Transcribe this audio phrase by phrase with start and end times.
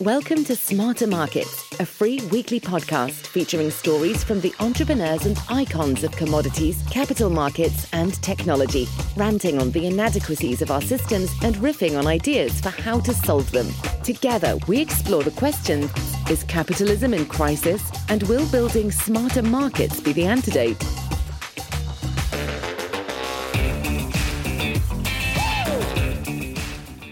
[0.00, 6.04] Welcome to Smarter Markets, a free weekly podcast featuring stories from the entrepreneurs and icons
[6.04, 11.98] of commodities, capital markets, and technology, ranting on the inadequacies of our systems and riffing
[11.98, 13.66] on ideas for how to solve them.
[14.04, 15.90] Together, we explore the question
[16.30, 17.82] Is capitalism in crisis?
[18.08, 20.80] And will building smarter markets be the antidote?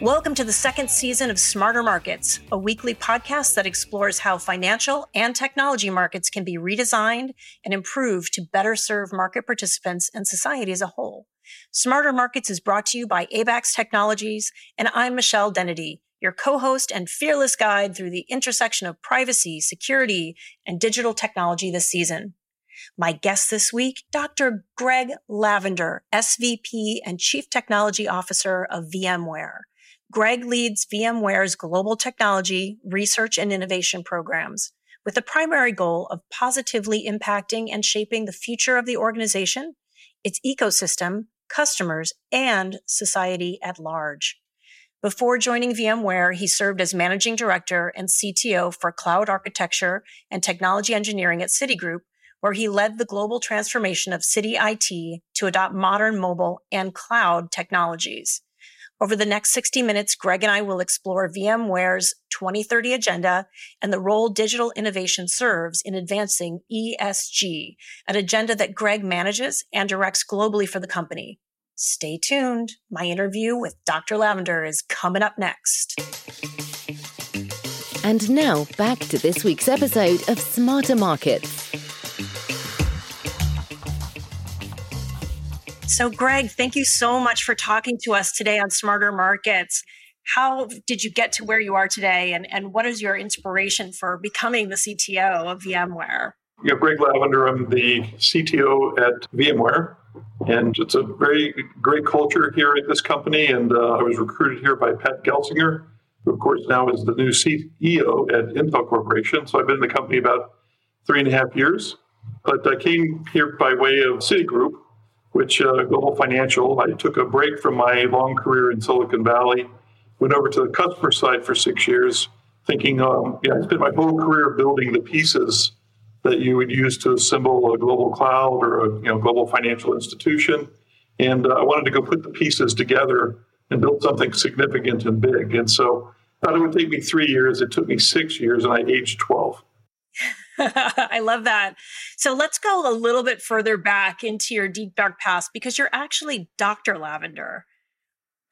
[0.06, 5.08] Welcome to the second season of Smarter Markets, a weekly podcast that explores how financial
[5.16, 7.30] and technology markets can be redesigned
[7.64, 11.26] and improved to better serve market participants and society as a whole.
[11.72, 16.92] Smarter Markets is brought to you by Abaxx Technologies, and I'm Michelle Dennedy, your co-host
[16.94, 22.34] and fearless guide through the intersection of privacy, security, and digital technology this season.
[22.96, 24.66] My guest this week, Dr.
[24.76, 29.62] Greg Lavender, SVP and Chief Technology Officer of VMware.
[30.12, 34.72] Greg leads VMware's global technology, research, and innovation programs
[35.06, 39.74] with the primary goal of positively impacting and shaping the future of the organization,
[40.24, 44.40] its ecosystem, customers, and society at large.
[45.02, 50.92] Before joining VMware, he served as managing director and CTO for cloud architecture and technology
[50.94, 52.00] engineering at Citigroup,
[52.40, 57.52] where he led the global transformation of Citi IT to adopt modern mobile and cloud
[57.52, 58.42] technologies.
[58.98, 63.46] Over the next 60 minutes, Greg and I will explore VMware's 2030 agenda
[63.82, 67.76] and the role digital innovation serves in advancing ESG,
[68.08, 71.38] an agenda that Greg manages and directs globally for the company.
[71.74, 72.72] Stay tuned.
[72.90, 74.16] My interview with Dr.
[74.16, 76.00] Lavender is coming up next.
[78.02, 81.65] And now back to this week's episode of Smarter Markets.
[85.88, 89.84] So, Greg, thank you so much for talking to us today on Smarter Markets.
[90.34, 93.92] How did you get to where you are today, and, and what is your inspiration
[93.92, 96.32] for becoming the CTO of VMware?
[96.64, 97.46] Yeah, Greg Lavender.
[97.46, 99.94] I'm the CTO at VMware,
[100.48, 103.46] and it's a very great culture here at this company.
[103.46, 105.86] And uh, I was recruited here by Pat Gelsinger,
[106.24, 109.46] who, of course, now is the new CEO at Intel Corporation.
[109.46, 110.50] So I've been in the company about
[111.06, 111.96] three and a half years.
[112.44, 114.72] But I came here by way of Citigroup,
[115.36, 116.80] which uh, Global Financial.
[116.80, 119.68] I took a break from my long career in Silicon Valley,
[120.18, 122.30] went over to the customer side for six years,
[122.66, 125.72] thinking, um, yeah, I spent my whole career building the pieces
[126.22, 129.94] that you would use to assemble a global cloud or a you know global financial
[129.94, 130.68] institution,
[131.18, 133.36] and uh, I wanted to go put the pieces together
[133.70, 135.54] and build something significant and big.
[135.54, 137.60] And so, I thought it would take me three years.
[137.60, 139.62] It took me six years, and I aged twelve.
[140.58, 141.74] I love that.
[142.16, 145.90] So let's go a little bit further back into your deep dark past because you're
[145.92, 146.98] actually Dr.
[146.98, 147.66] Lavender.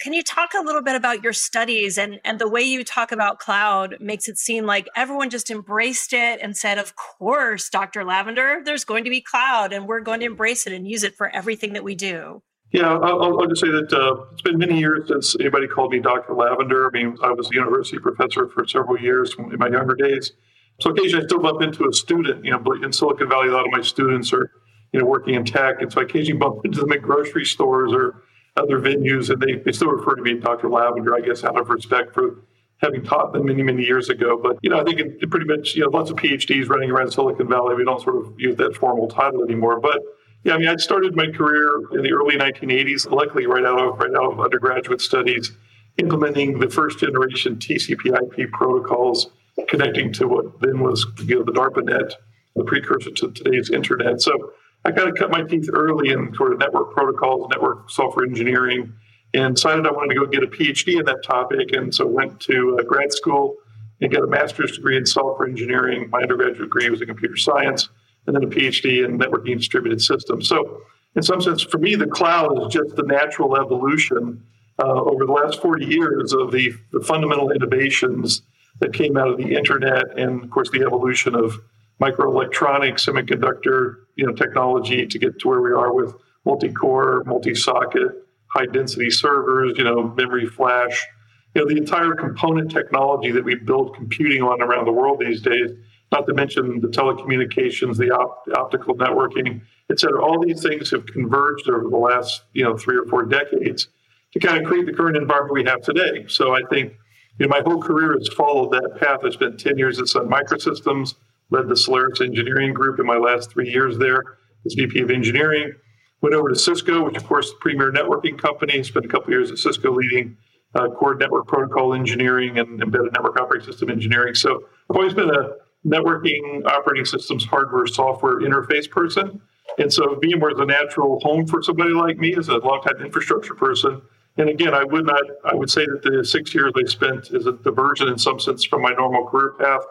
[0.01, 3.13] Can you talk a little bit about your studies and, and the way you talk
[3.13, 8.05] about cloud makes it seem like everyone just embraced it and said, Of course, Dr.
[8.05, 11.15] Lavender, there's going to be cloud and we're going to embrace it and use it
[11.15, 12.43] for everything that we do.
[12.73, 16.01] Yeah, I'll, I'll just say that uh, it's been many years since anybody called me
[16.01, 16.35] Dr.
[16.35, 16.89] Lavender.
[16.89, 20.33] I mean, I was a university professor for several years in my younger days.
[20.81, 23.67] So occasionally I still bump into a student, you know, in Silicon Valley, a lot
[23.67, 24.51] of my students are,
[24.93, 25.81] you know, working in tech.
[25.81, 28.23] And so I occasionally bump into them at grocery stores or
[28.57, 30.69] other venues and they, they still refer to me as Dr.
[30.69, 32.45] Lavender, I guess, out of respect for
[32.79, 34.39] having taught them many, many years ago.
[34.41, 37.13] But, you know, I think it pretty much, you know, lots of PhDs running around
[37.13, 37.75] Silicon Valley.
[37.75, 39.81] We don't sort of use that formal title anymore.
[39.81, 40.01] But
[40.43, 43.99] yeah, I mean, I started my career in the early 1980s, luckily right out of,
[43.99, 45.53] right out of undergraduate studies,
[45.99, 49.31] implementing the first generation TCP IP protocols
[49.69, 52.15] connecting to what then was you know, the DARPANET,
[52.57, 54.21] the precursor to today's internet.
[54.21, 54.53] So
[54.85, 58.93] I kind of cut my teeth early in sort of network protocols, network software engineering,
[59.33, 61.73] and decided I wanted to go get a PhD in that topic.
[61.73, 63.57] And so went to uh, grad school
[64.01, 66.11] and got a master's degree in software engineering.
[66.11, 67.89] My undergraduate degree was in computer science,
[68.27, 70.49] and then a PhD in networking distributed systems.
[70.49, 70.83] So
[71.17, 74.45] in some sense, for me, the cloud is just the natural evolution
[74.83, 78.43] uh, over the last 40 years of the, the fundamental innovations
[78.81, 81.59] that came out of the internet and of course the evolution of
[82.01, 86.15] microelectronics, semiconductor, you know, technology to get to where we are with
[86.45, 88.11] multi-core, multi-socket,
[88.49, 91.07] high-density servers, you know, memory flash,
[91.55, 95.41] you know, the entire component technology that we build computing on around the world these
[95.41, 95.71] days.
[96.13, 100.23] Not to mention the telecommunications, the, op- the optical networking, et cetera.
[100.23, 103.89] All these things have converged over the last, you know, three or four decades
[104.33, 106.27] to kind of create the current environment we have today.
[106.29, 106.95] So I think
[107.39, 109.21] you know, my whole career has followed that path.
[109.25, 111.15] I spent 10 years at Sun Microsystems,
[111.51, 114.23] led the Solaris engineering group in my last three years there
[114.65, 115.73] as VP of engineering.
[116.21, 118.83] Went over to Cisco, which of course is the premier networking company.
[118.83, 120.37] Spent a couple years at Cisco leading
[120.75, 124.35] uh, core network protocol engineering and embedded network operating system engineering.
[124.35, 125.51] So I've always been a
[125.87, 129.41] networking operating systems hardware software interface person.
[129.79, 133.55] And so VMware is a natural home for somebody like me as a longtime infrastructure
[133.55, 134.01] person.
[134.37, 137.47] And again, I would not, I would say that the six years I spent as
[137.47, 139.83] a diversion in some sense from my normal career path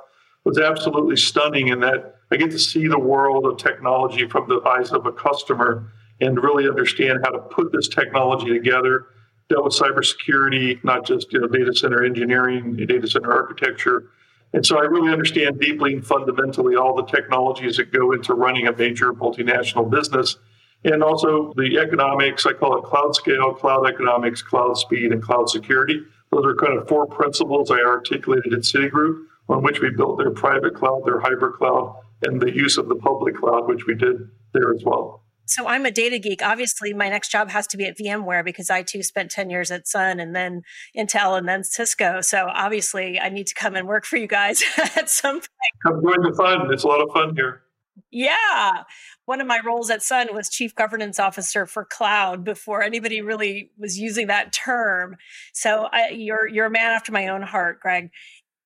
[0.43, 4.61] was absolutely stunning in that I get to see the world of technology from the
[4.67, 9.07] eyes of a customer and really understand how to put this technology together.
[9.49, 14.09] Dealt with cybersecurity, not just you know, data center engineering, data center architecture.
[14.53, 18.67] And so I really understand deeply and fundamentally all the technologies that go into running
[18.67, 20.37] a major multinational business.
[20.85, 25.49] And also the economics, I call it cloud scale, cloud economics, cloud speed, and cloud
[25.49, 26.03] security.
[26.31, 30.31] Those are kind of four principles I articulated at Citigroup on which we built their
[30.31, 34.29] private cloud, their hybrid cloud, and the use of the public cloud, which we did
[34.53, 35.23] there as well.
[35.45, 36.41] So I'm a data geek.
[36.41, 39.71] Obviously, my next job has to be at VMware because I too spent 10 years
[39.71, 40.61] at Sun and then
[40.97, 42.21] Intel and then Cisco.
[42.21, 44.63] So obviously, I need to come and work for you guys
[44.95, 45.49] at some point.
[45.83, 46.73] Come join the fun.
[46.73, 47.61] It's a lot of fun here.
[48.11, 48.83] Yeah.
[49.25, 53.71] One of my roles at Sun was chief governance officer for cloud before anybody really
[53.77, 55.17] was using that term.
[55.53, 58.09] So I, you're you're a man after my own heart, Greg.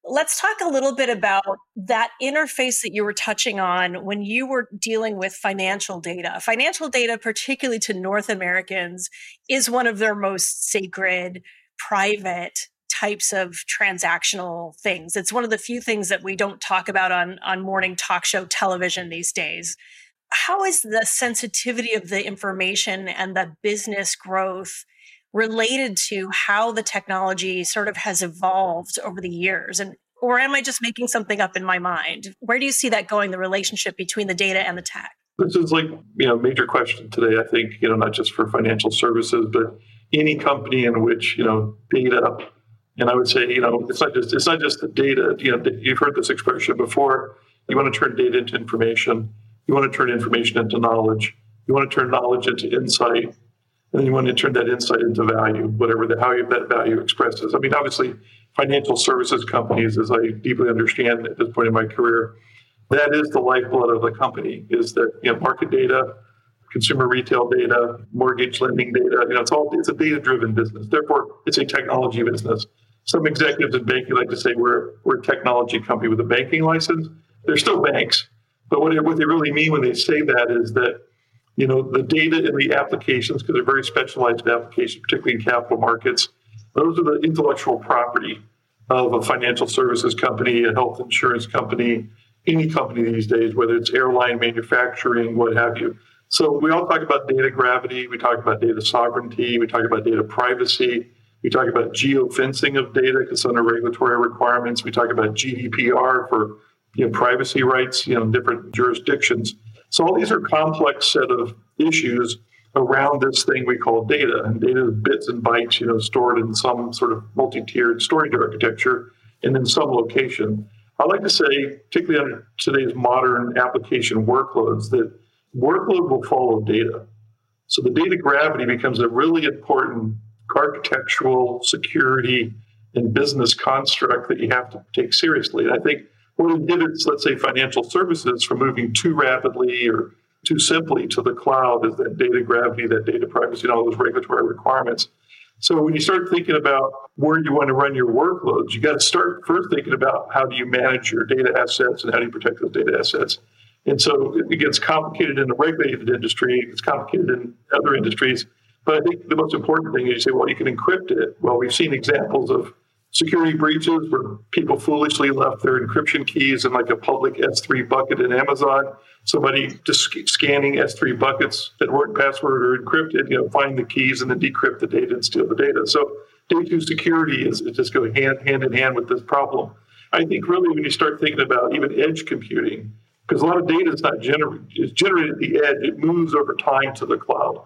[0.10, 1.44] Let's talk a little bit about
[1.76, 6.40] that interface that you were touching on when you were dealing with financial data.
[6.40, 9.10] Financial data, particularly to North Americans,
[9.50, 11.42] is one of their most sacred,
[11.78, 15.16] private types of transactional things.
[15.16, 18.26] It's one of the few things that we don't talk about on, on morning talk
[18.26, 19.76] show television these days.
[20.30, 24.86] How is the sensitivity of the information and the business growth
[25.34, 30.54] related to how the technology sort of has evolved over the years and or am
[30.54, 33.38] i just making something up in my mind where do you see that going the
[33.38, 35.86] relationship between the data and the tech this is like
[36.16, 39.78] you know major question today i think you know not just for financial services but
[40.14, 42.38] any company in which you know data
[42.98, 45.56] and i would say you know it's not just it's not just the data you
[45.56, 47.38] know you've heard this expression before
[47.70, 49.34] you want to turn data into information
[49.68, 51.36] you want to turn information into knowledge
[51.68, 53.36] you want to turn knowledge into insight
[53.92, 57.00] and then you want to turn that insight into value, whatever the, how that value
[57.00, 57.56] expresses.
[57.56, 58.16] I mean, obviously,
[58.56, 62.36] financial services companies, as I deeply understand at this point in my career,
[62.90, 64.66] that is the lifeblood of the company.
[64.70, 66.16] Is that you know market data,
[66.72, 69.26] consumer retail data, mortgage lending data.
[69.30, 70.88] You know, it's all it's a data-driven business.
[70.90, 72.66] Therefore, it's a technology business.
[73.08, 76.64] Some executives in banking like to say we're we're a technology company with a banking
[76.64, 77.08] license.
[77.46, 78.28] They're still banks,
[78.70, 81.02] but what, what they really mean when they say that is that
[81.58, 85.78] you know, the data in the applications, because they're very specialized applications, particularly in capital
[85.78, 86.30] markets,
[86.74, 88.40] those are the intellectual property
[88.90, 92.08] of a financial services company, a health insurance company,
[92.46, 95.98] any company these days, whether it's airline manufacturing, what have you.
[96.30, 100.06] So we all talk about data gravity, we talk about data sovereignty, we talk about
[100.06, 101.10] data privacy,
[101.48, 106.58] we talk about geofencing of data because under regulatory requirements, we talk about GDPR for
[106.96, 109.54] you know, privacy rights, you know, in different jurisdictions.
[109.90, 112.40] So all these are complex set of issues
[112.76, 114.44] around this thing we call data.
[114.44, 118.34] And data is bits and bytes, you know, stored in some sort of multi-tiered storage
[118.34, 120.70] architecture and in some location.
[121.00, 125.18] I like to say, particularly under today's modern application workloads, that
[125.56, 127.06] workload will follow data.
[127.68, 130.18] So the data gravity becomes a really important
[130.56, 132.54] architectural security
[132.96, 135.66] and business construct that you have to take seriously.
[135.66, 136.04] And I think
[136.36, 140.12] what inhibits, let's say, financial services from moving too rapidly or
[140.46, 143.98] too simply to the cloud is that data gravity, that data privacy, and all those
[143.98, 145.10] regulatory requirements.
[145.60, 148.94] So when you start thinking about where you want to run your workloads, you got
[148.94, 152.26] to start first thinking about how do you manage your data assets and how do
[152.26, 153.40] you protect those data assets.
[153.88, 158.46] And so it gets complicated in the regulated industry, it's complicated in other industries.
[158.88, 161.36] But I think the most important thing is you say, well, you can encrypt it.
[161.42, 162.74] Well, we've seen examples of
[163.12, 168.22] security breaches where people foolishly left their encryption keys in like a public S3 bucket
[168.22, 168.94] in Amazon.
[169.26, 174.22] Somebody just scanning S3 buckets that weren't password or encrypted, you know, find the keys
[174.22, 175.86] and then decrypt the data and steal the data.
[175.86, 176.10] So
[176.48, 179.72] data security is, is just going hand, hand in hand with this problem.
[180.14, 182.94] I think really when you start thinking about even edge computing,
[183.28, 186.34] because a lot of data is not generated, is generated at the edge, it moves
[186.34, 187.66] over time to the cloud.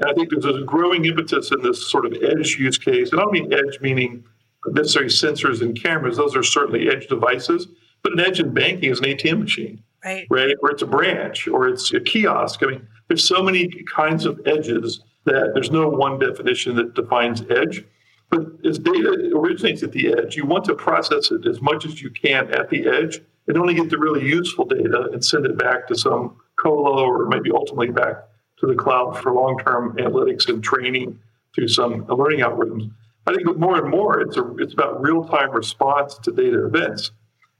[0.00, 3.12] And I think there's a growing impetus in this sort of edge use case.
[3.12, 4.24] And I don't mean edge meaning
[4.68, 6.16] necessarily sensors and cameras.
[6.16, 7.68] Those are certainly edge devices.
[8.02, 10.26] But an edge in banking is an ATM machine, right?
[10.28, 12.62] Right, or it's a branch, or it's a kiosk.
[12.62, 17.42] I mean, there's so many kinds of edges that there's no one definition that defines
[17.48, 17.84] edge.
[18.28, 22.02] But as data originates at the edge, you want to process it as much as
[22.02, 25.58] you can at the edge and only get the really useful data and send it
[25.58, 28.16] back to some colo or maybe ultimately back
[28.62, 31.18] to the cloud for long-term analytics and training
[31.54, 32.90] through some learning algorithms.
[33.26, 37.10] I think more and more it's a, it's about real time response to data events.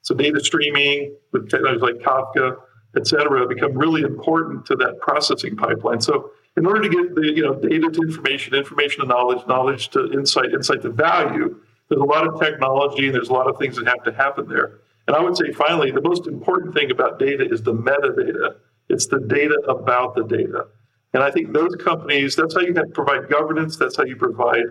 [0.02, 2.56] So data streaming with technologies like Kafka,
[2.96, 6.00] et cetera, become really important to that processing pipeline.
[6.00, 9.88] So in order to get the you know data to information, information to knowledge, knowledge
[9.90, 13.58] to insight, insight to value, there's a lot of technology and there's a lot of
[13.58, 14.80] things that have to happen there.
[15.08, 18.56] And I would say finally, the most important thing about data is the metadata.
[18.88, 20.66] It's the data about the data.
[21.14, 24.16] And I think those companies, that's how you have to provide governance, that's how you
[24.16, 24.64] provide,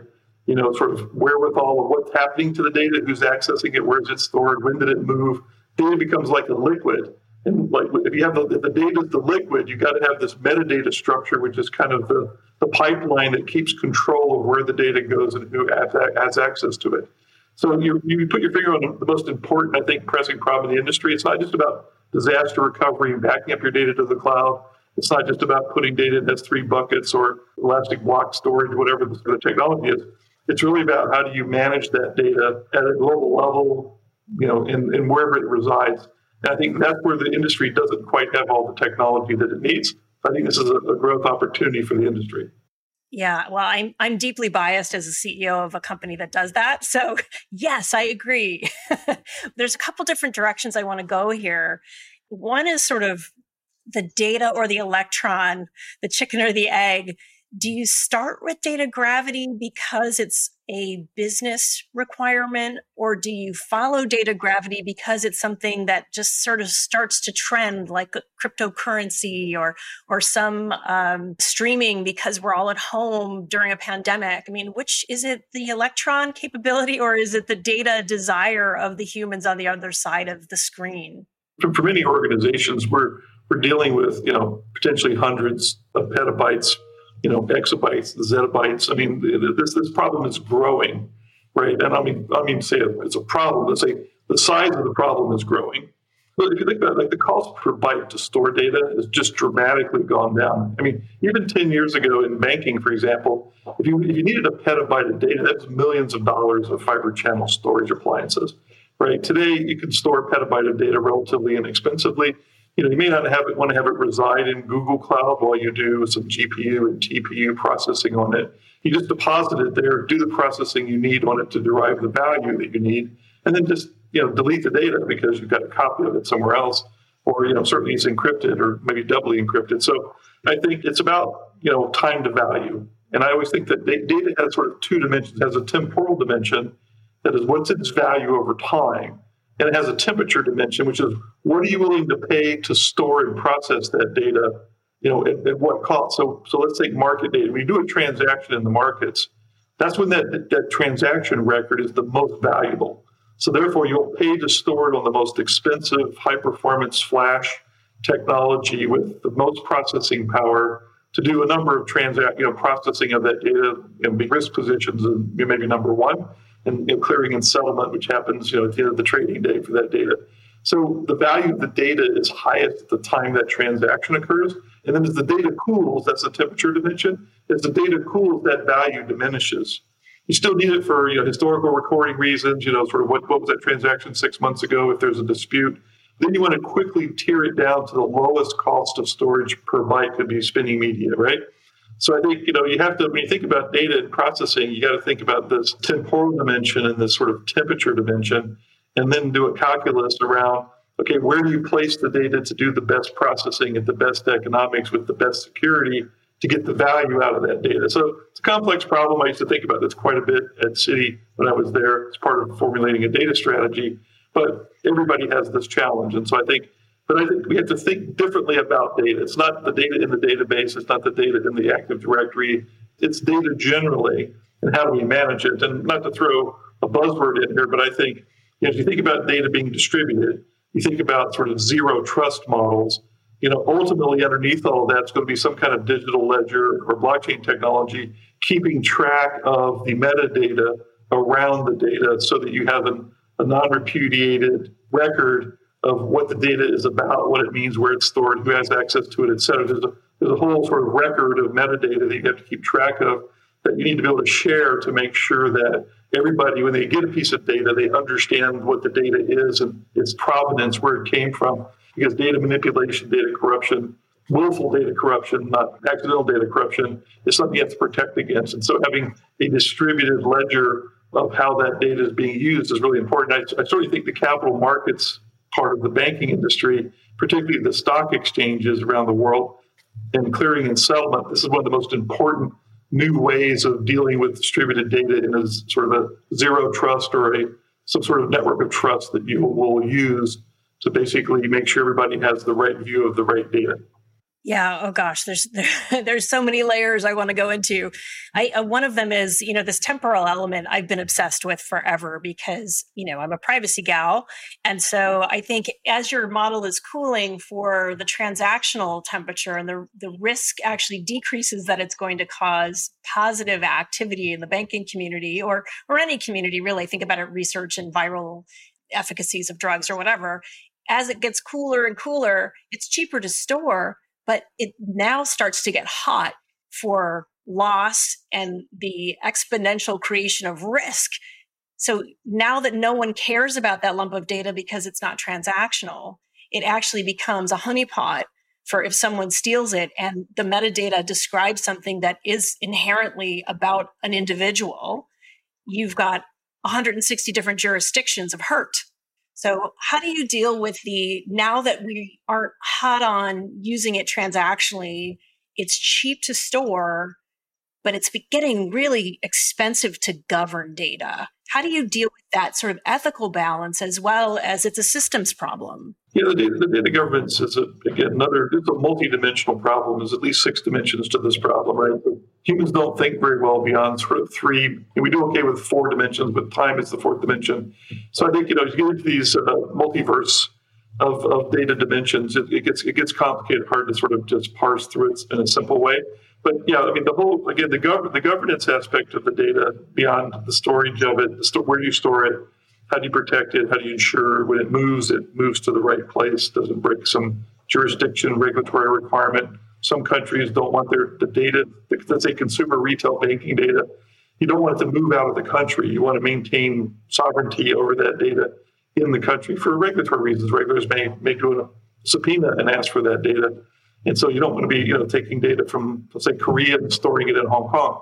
[0.48, 4.02] you know, sort of wherewithal of what's happening to the data, who's accessing it, where
[4.02, 5.42] is it stored, when did it move.
[5.78, 7.14] Data becomes like a liquid.
[7.46, 10.20] And like if you have the, the data is the liquid, you got to have
[10.20, 14.64] this metadata structure, which is kind of the, the pipeline that keeps control of where
[14.64, 17.10] the data goes and who has, has access to it.
[17.56, 20.76] So you, you put your finger on the most important, I think, pressing problem in
[20.76, 21.14] the industry.
[21.14, 24.64] It's not just about disaster recovery and backing up your data to the cloud.
[24.98, 29.40] It's not just about putting data in S3 buckets or elastic block storage, whatever the
[29.42, 30.02] technology is.
[30.48, 34.02] It's really about how do you manage that data at a global level,
[34.40, 36.08] you know, in, in wherever it resides
[36.44, 39.62] and I think that's where the industry doesn't quite have all the technology that it
[39.62, 39.94] needs.
[40.28, 42.50] I think this is a, a growth opportunity for the industry.
[43.12, 46.86] Yeah, well, I'm I'm deeply biased as a CEO of a company that does that.
[46.86, 47.18] So,
[47.52, 48.64] yes, I agree.
[49.58, 51.82] There's a couple different directions I want to go here.
[52.30, 53.26] One is sort of
[53.86, 55.68] the data or the electron,
[56.02, 57.16] the chicken or the egg
[57.58, 64.06] do you start with data gravity because it's a business requirement or do you follow
[64.06, 69.76] data gravity because it's something that just sort of starts to trend like cryptocurrency or
[70.08, 74.46] or some um, streaming because we're all at home during a pandemic?
[74.48, 78.96] I mean which is it the electron capability or is it the data desire of
[78.96, 81.26] the humans on the other side of the screen?
[81.60, 83.20] For, for many organizations we're
[83.52, 86.78] we're dealing with you know potentially hundreds of petabytes
[87.24, 88.92] you know, exabytes, zettabytes.
[88.92, 89.22] I mean,
[89.56, 91.10] this this problem is growing,
[91.56, 91.82] right?
[91.82, 93.68] And I mean, I mean, say it's a problem.
[93.68, 95.90] Let's say the size of the problem is growing.
[96.38, 99.06] But if you think about it, like the cost per byte to store data has
[99.08, 100.76] just dramatically gone down.
[100.80, 104.48] I mean, even 10 years ago in banking, for example, if you, if you needed
[104.48, 108.54] a petabyte of data, that's millions of dollars of fiber channel storage appliances,
[108.98, 109.22] right?
[109.22, 112.34] Today, you can store a petabyte of data relatively inexpensively
[112.76, 115.38] you know, you may not have it, want to have it reside in Google Cloud
[115.40, 118.54] while you do some GPU and TPU processing on it.
[118.84, 122.08] You just deposit it there, do the processing you need on it to derive the
[122.08, 125.64] value that you need, and then just you know delete the data because you've got
[125.64, 126.84] a copy of it somewhere else,
[127.26, 129.84] or you know certainly it's encrypted or maybe doubly encrypted.
[129.84, 130.16] So
[130.48, 134.34] I think it's about you know time to value, and I always think that data
[134.40, 135.40] has sort of two dimensions.
[135.40, 136.74] It has a temporal dimension
[137.24, 139.20] that is what's its value over time
[139.62, 141.14] and it has a temperature dimension, which is
[141.44, 144.50] what are you willing to pay to store and process that data,
[145.02, 146.18] you know, at, at what cost?
[146.18, 147.54] So, so let's take market data.
[147.56, 149.30] You do a transaction in the markets,
[149.78, 153.06] that's when that, that transaction record is the most valuable.
[153.38, 157.48] So therefore, you'll pay to store it on the most expensive, high performance flash
[158.02, 163.14] technology with the most processing power to do a number of transact, you know, processing
[163.14, 166.26] of that data and be risk positions and maybe number one
[166.66, 169.04] and you know, clearing and settlement, which happens you know at the end of the
[169.04, 170.18] trading day for that data.
[170.64, 174.54] So the value of the data is highest at the time that transaction occurs.
[174.86, 177.28] And then as the data cools, that's the temperature dimension.
[177.50, 179.82] As the data cools, that value diminishes.
[180.28, 183.28] You still need it for you know historical recording reasons, you know, sort of what,
[183.30, 185.82] what was that transaction six months ago if there's a dispute.
[186.20, 189.84] Then you want to quickly tier it down to the lowest cost of storage per
[189.84, 191.40] byte could be spinning media, right?
[192.02, 194.72] So I think, you know, you have to, when you think about data and processing,
[194.72, 198.58] you got to think about this temporal dimension and this sort of temperature dimension,
[198.96, 200.68] and then do a calculus around,
[201.00, 204.28] okay, where do you place the data to do the best processing at the best
[204.28, 206.04] economics with the best security
[206.42, 207.88] to get the value out of that data?
[207.88, 209.22] So it's a complex problem.
[209.22, 212.10] I used to think about this quite a bit at Citi when I was there
[212.10, 214.00] as part of formulating a data strategy.
[214.34, 216.16] But everybody has this challenge.
[216.16, 216.68] And so I think
[217.12, 219.22] but I think we have to think differently about data.
[219.22, 222.66] It's not the data in the database, it's not the data in the Active Directory,
[223.00, 225.62] it's data generally, and how do we manage it?
[225.62, 228.24] And not to throw a buzzword in here, but I think you
[228.62, 232.48] know, if you think about data being distributed, you think about sort of zero trust
[232.48, 233.02] models.
[233.42, 236.96] You know, ultimately underneath all that's going to be some kind of digital ledger or
[236.96, 240.78] blockchain technology keeping track of the metadata
[241.12, 246.74] around the data so that you have an, a non-repudiated record of what the data
[246.74, 249.66] is about, what it means, where it's stored, who has access to it, et cetera.
[249.66, 252.64] There's a, there's a whole sort of record of metadata that you have to keep
[252.64, 253.24] track of
[253.64, 255.86] that you need to be able to share to make sure that
[256.16, 259.86] everybody, when they get a piece of data, they understand what the data is and
[259.96, 261.66] its provenance, where it came from.
[261.96, 263.96] Because data manipulation, data corruption,
[264.30, 268.54] willful data corruption, not accidental data corruption, is something you have to protect against.
[268.54, 270.84] And so having a distributed ledger
[271.14, 273.34] of how that data is being used is really important.
[273.34, 275.20] I, I certainly think the capital markets
[275.54, 279.58] part of the banking industry, particularly the stock exchanges around the world,
[280.14, 282.54] and clearing and settlement, this is one of the most important
[282.92, 287.34] new ways of dealing with distributed data in a sort of a zero trust or
[287.36, 287.46] a
[287.86, 290.44] some sort of network of trust that you will use
[290.82, 293.76] to basically make sure everybody has the right view of the right data.
[294.44, 294.80] Yeah.
[294.82, 295.68] Oh gosh, there's there,
[296.04, 297.92] there's so many layers I want to go into.
[298.34, 301.62] I uh, one of them is you know this temporal element I've been obsessed with
[301.62, 304.26] forever because you know I'm a privacy gal,
[304.64, 309.86] and so I think as your model is cooling for the transactional temperature and the
[310.00, 315.40] the risk actually decreases that it's going to cause positive activity in the banking community
[315.42, 316.88] or or any community really.
[316.88, 318.44] Think about it, research and viral
[318.92, 320.42] efficacies of drugs or whatever.
[320.90, 325.72] As it gets cooler and cooler, it's cheaper to store but it now starts to
[325.72, 326.34] get hot
[326.72, 331.12] for loss and the exponential creation of risk.
[331.78, 336.18] So now that no one cares about that lump of data because it's not transactional,
[336.52, 338.24] it actually becomes a honeypot
[338.66, 344.14] for if someone steals it and the metadata describes something that is inherently about an
[344.14, 345.08] individual,
[345.66, 346.22] you've got
[346.62, 348.78] 160 different jurisdictions of hurt.
[349.42, 354.08] So, how do you deal with the now that we aren't hot on using it
[354.08, 355.18] transactionally?
[355.56, 357.16] It's cheap to store,
[357.84, 361.30] but it's getting really expensive to govern data.
[361.50, 364.84] How do you deal with that sort of ethical balance as well as it's a
[364.84, 365.96] systems problem?
[366.14, 368.48] Yeah, the data, the data governance is a, again another.
[368.52, 370.00] It's a multi-dimensional problem.
[370.00, 372.00] There's at least six dimensions to this problem, right?
[372.44, 374.80] Humans don't think very well beyond sort of three.
[374.96, 377.74] We do okay with four dimensions, but time is the fourth dimension.
[378.12, 379.42] So I think you know, you get into these uh,
[379.76, 380.48] multiverse
[381.00, 384.54] of, of data dimensions, it, it, gets it gets complicated, hard to sort of just
[384.56, 385.98] parse through it in a simple way.
[386.44, 389.74] But yeah, I mean, the whole again, the gov- the governance aspect of the data
[389.94, 392.40] beyond the storage of it, sto- where you store it,
[392.88, 395.72] how do you protect it, how do you ensure when it moves, it moves to
[395.72, 401.28] the right place, doesn't break some jurisdiction regulatory requirement some countries don't want their the
[401.28, 401.66] data,
[402.08, 403.88] let's say consumer retail banking data.
[404.40, 405.90] You don't want it to move out of the country.
[405.90, 408.52] You want to maintain sovereignty over that data
[408.96, 410.52] in the country for regulatory reasons.
[410.52, 411.70] Regulators may may do a
[412.06, 413.54] subpoena and ask for that data,
[414.06, 416.78] and so you don't want to be you know taking data from let's say Korea
[416.78, 418.02] and storing it in Hong Kong,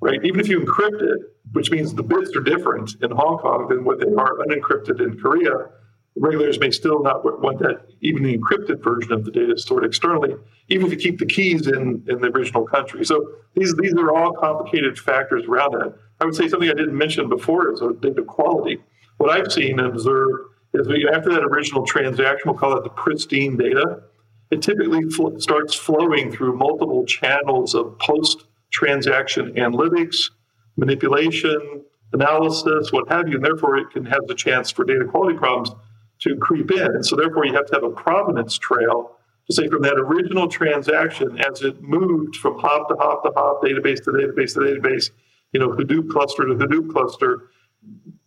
[0.00, 0.18] right?
[0.24, 1.20] Even if you encrypt it,
[1.52, 5.18] which means the bits are different in Hong Kong than what they are unencrypted in
[5.20, 5.68] Korea
[6.16, 10.34] regulators may still not want that, even the encrypted version of the data stored externally,
[10.68, 13.04] even if you keep the keys in, in the original country.
[13.04, 15.94] So these, these are all complicated factors around that.
[16.20, 18.78] I would say something I didn't mention before is data quality.
[19.18, 22.90] What I've seen and observed is that after that original transaction, we'll call it the
[22.90, 24.02] pristine data,
[24.50, 30.30] it typically fl- starts flowing through multiple channels of post transaction analytics,
[30.76, 35.36] manipulation, analysis, what have you, and therefore it can have the chance for data quality
[35.36, 35.70] problems
[36.20, 36.86] to creep in.
[36.86, 40.48] And so therefore you have to have a provenance trail to say from that original
[40.48, 45.10] transaction as it moved from hop to hop to hop, database to database to database,
[45.52, 47.50] you know, Hadoop cluster to Hadoop cluster,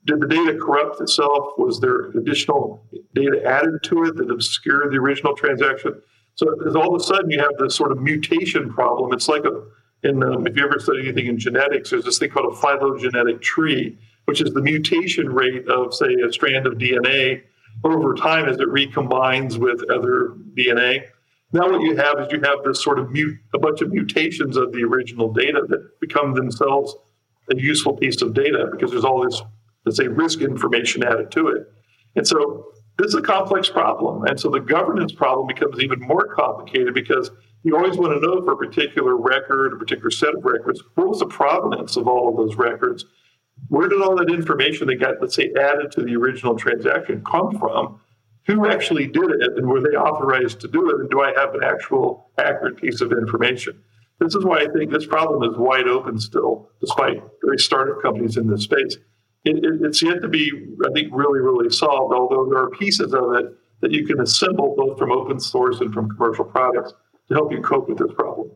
[0.06, 1.54] did the data corrupt itself?
[1.58, 6.02] Was there additional data added to it that obscured the original transaction?
[6.36, 9.14] So all of a sudden you have this sort of mutation problem.
[9.14, 9.64] It's like a,
[10.06, 13.42] in um, if you ever study anything in genetics, there's this thing called a phylogenetic
[13.42, 17.44] tree, which is the mutation rate of, say, a strand of DNA
[17.84, 21.06] over time as it recombines with other DNA.
[21.52, 24.58] Now, what you have is you have this sort of mute, a bunch of mutations
[24.58, 26.96] of the original data that become themselves
[27.52, 29.42] a useful piece of data because there's all this,
[29.86, 31.64] let's say, risk information added to it.
[32.16, 32.66] And so
[32.98, 34.24] this is a complex problem.
[34.26, 37.32] And so the governance problem becomes even more complicated because
[37.64, 41.08] you always want to know for a particular record, a particular set of records, what
[41.08, 43.06] was the provenance of all of those records?
[43.70, 47.58] Where did all that information that got, let's say, added to the original transaction come
[47.58, 48.00] from?
[48.46, 51.00] Who actually did it, and were they authorized to do it?
[51.00, 53.82] And do I have an actual accurate piece of information?
[54.20, 58.38] This is why I think this problem is wide open still, despite very startup companies
[58.38, 58.98] in this space.
[59.46, 60.52] It, it, it's yet to be,
[60.86, 63.46] I think, really, really solved, although there are pieces of it
[63.82, 66.94] that you can assemble both from open source and from commercial products
[67.28, 68.52] to help you cope with this problem.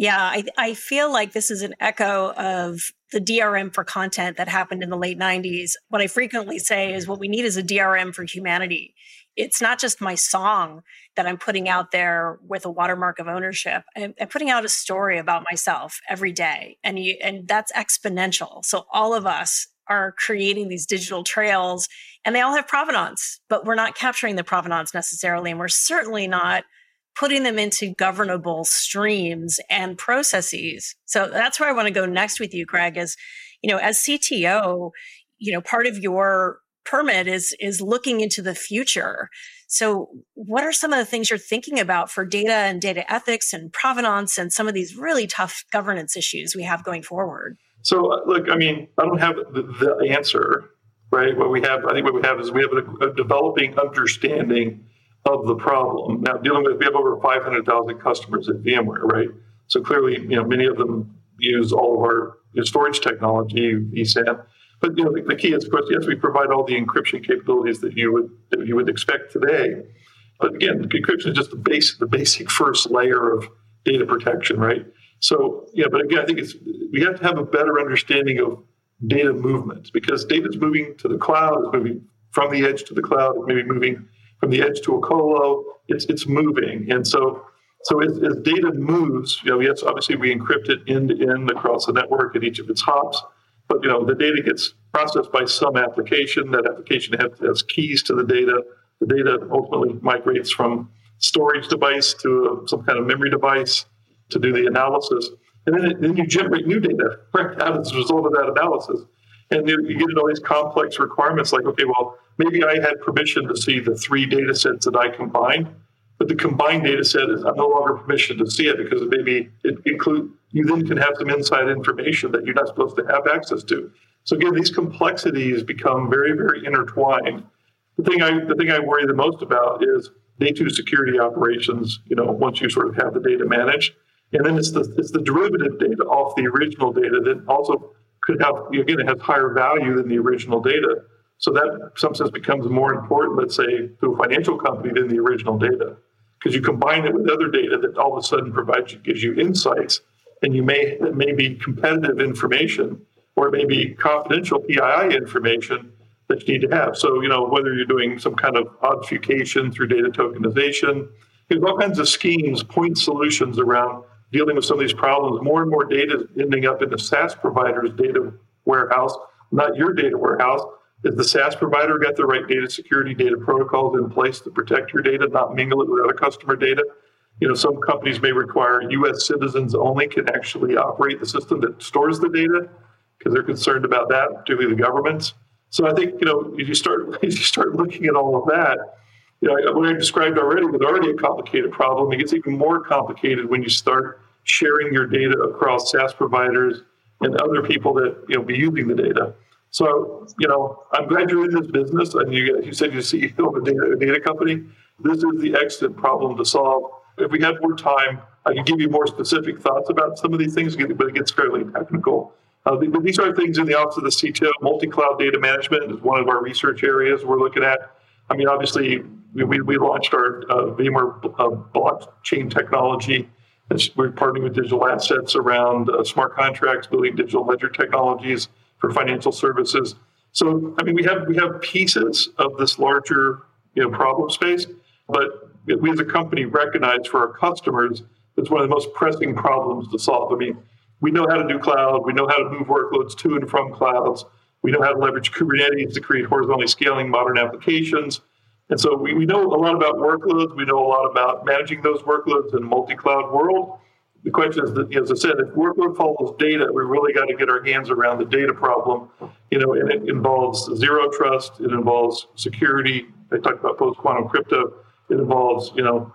[0.00, 2.80] Yeah, I, I feel like this is an echo of
[3.12, 5.72] the DRM for content that happened in the late 90s.
[5.90, 8.94] What I frequently say is what we need is a DRM for humanity.
[9.36, 10.80] It's not just my song
[11.16, 13.82] that I'm putting out there with a watermark of ownership.
[13.94, 18.64] I'm, I'm putting out a story about myself every day, and you, and that's exponential.
[18.64, 21.88] So all of us are creating these digital trails,
[22.24, 26.26] and they all have provenance, but we're not capturing the provenance necessarily, and we're certainly
[26.26, 26.64] not
[27.16, 30.94] putting them into governable streams and processes.
[31.06, 33.16] So that's where I want to go next with you, Greg, is,
[33.62, 34.90] you know, as CTO,
[35.38, 39.28] you know, part of your permit is is looking into the future.
[39.68, 43.52] So what are some of the things you're thinking about for data and data ethics
[43.52, 47.56] and provenance and some of these really tough governance issues we have going forward?
[47.82, 50.70] So uh, look, I mean, I don't have the, the answer,
[51.12, 51.36] right?
[51.36, 54.86] What we have, I think what we have is we have a, a developing understanding
[55.24, 56.22] of the problem.
[56.22, 59.28] Now, dealing with, we have over 500,000 customers at VMware, right?
[59.66, 64.44] So clearly, you know, many of them use all of our storage technology, vSAN.
[64.80, 67.24] But you know, the, the, key is, of course, yes, we provide all the encryption
[67.24, 69.82] capabilities that you would that you would expect today.
[70.40, 73.46] But again, encryption is just the basic the basic first layer of
[73.84, 74.86] data protection, right?
[75.20, 76.54] So yeah, but again, I think it's
[76.92, 78.62] we have to have a better understanding of
[79.06, 82.94] data movement because data is moving to the cloud, it's moving from the edge to
[82.94, 84.08] the cloud, maybe moving
[84.40, 85.64] from the edge to a colo.
[85.88, 87.44] It's it's moving, and so
[87.84, 91.50] so as, as data moves, you know, yes, obviously we encrypt it end to end
[91.50, 93.22] across the network at each of its hops,
[93.68, 96.50] but you know the data gets processed by some application.
[96.50, 98.62] That application has, has keys to the data.
[99.00, 103.86] The data ultimately migrates from storage device to a, some kind of memory device
[104.30, 105.30] to do the analysis,
[105.66, 109.00] and then, it, then you generate new data right as a result of that analysis.
[109.52, 113.46] And you, you get all these complex requirements like, okay, well, maybe I had permission
[113.48, 115.68] to see the three data sets that I combined,
[116.18, 119.50] but the combined data set is I'm no longer permission to see it because maybe
[119.64, 123.26] it include you then can have some inside information that you're not supposed to have
[123.26, 123.90] access to.
[124.24, 127.44] So again, these complexities become very, very intertwined.
[127.96, 132.00] The thing I the thing I worry the most about is day two security operations,
[132.06, 133.94] you know, once you sort of have the data managed.
[134.32, 138.40] And then it's the it's the derivative data off the original data that also could
[138.42, 141.02] have again it has higher value than the original data.
[141.40, 145.18] So that some sense becomes more important, let's say, to a financial company than the
[145.18, 145.96] original data.
[146.38, 149.22] Because you combine it with other data that all of a sudden provides you gives
[149.22, 150.00] you insights
[150.42, 153.00] and you may it may be competitive information
[153.36, 155.92] or it may be confidential PII information
[156.28, 156.96] that you need to have.
[156.96, 161.08] So, you know, whether you're doing some kind of obfuscation through data tokenization,
[161.48, 165.42] there's all kinds of schemes, point solutions around dealing with some of these problems.
[165.42, 168.32] More and more data is ending up in the SaaS provider's data
[168.64, 169.14] warehouse,
[169.50, 170.62] not your data warehouse.
[171.02, 174.92] Is the SaaS provider got the right data security, data protocols in place to protect
[174.92, 176.84] your data, not mingle it with other customer data?
[177.40, 179.26] You know, some companies may require U.S.
[179.26, 182.68] citizens only can actually operate the system that stores the data
[183.18, 185.34] because they're concerned about that, particularly the governments.
[185.70, 188.46] So I think you know if you start if you start looking at all of
[188.48, 188.78] that,
[189.40, 192.12] you know what I described already was already a complicated problem.
[192.12, 196.82] It gets even more complicated when you start sharing your data across SaaS providers
[197.20, 199.34] and other people that you know be using the data.
[199.70, 203.48] So you know I'm glad you're in this business, and you you said you're CEO
[203.48, 204.64] of a data, a data company.
[205.02, 206.90] This is the excellent problem to solve.
[207.18, 210.38] If we had more time, I could give you more specific thoughts about some of
[210.38, 212.32] these things, but it gets fairly technical.
[212.66, 214.50] Uh, these are things in the office of the CTO.
[214.60, 217.78] Multi-cloud data management is one of our research areas we're looking at.
[218.28, 219.02] I mean, obviously,
[219.32, 223.30] we, we, we launched our uh, VMware uh, blockchain technology.
[223.96, 228.48] We're partnering with digital assets around uh, smart contracts, building digital ledger technologies
[228.80, 229.94] for financial services.
[230.32, 233.42] So, I mean, we have we have pieces of this larger
[233.74, 234.66] you know problem space,
[235.08, 238.02] but we as a company recognize for our customers
[238.40, 240.32] it's one of the most pressing problems to solve.
[240.32, 240.56] I mean,
[241.00, 242.04] we know how to do cloud.
[242.04, 244.24] We know how to move workloads to and from clouds.
[244.62, 248.20] We know how to leverage Kubernetes to create horizontally scaling modern applications.
[248.68, 250.54] And so we, we know a lot about workloads.
[250.56, 253.78] We know a lot about managing those workloads in a multi-cloud world.
[254.24, 257.34] The question is, that, as I said, if workload follows data, we really got to
[257.34, 259.08] get our hands around the data problem.
[259.50, 261.60] You know, and it involves zero trust.
[261.60, 263.06] It involves security.
[263.32, 264.74] I talked about post-quantum crypto.
[265.08, 266.12] It involves, you know,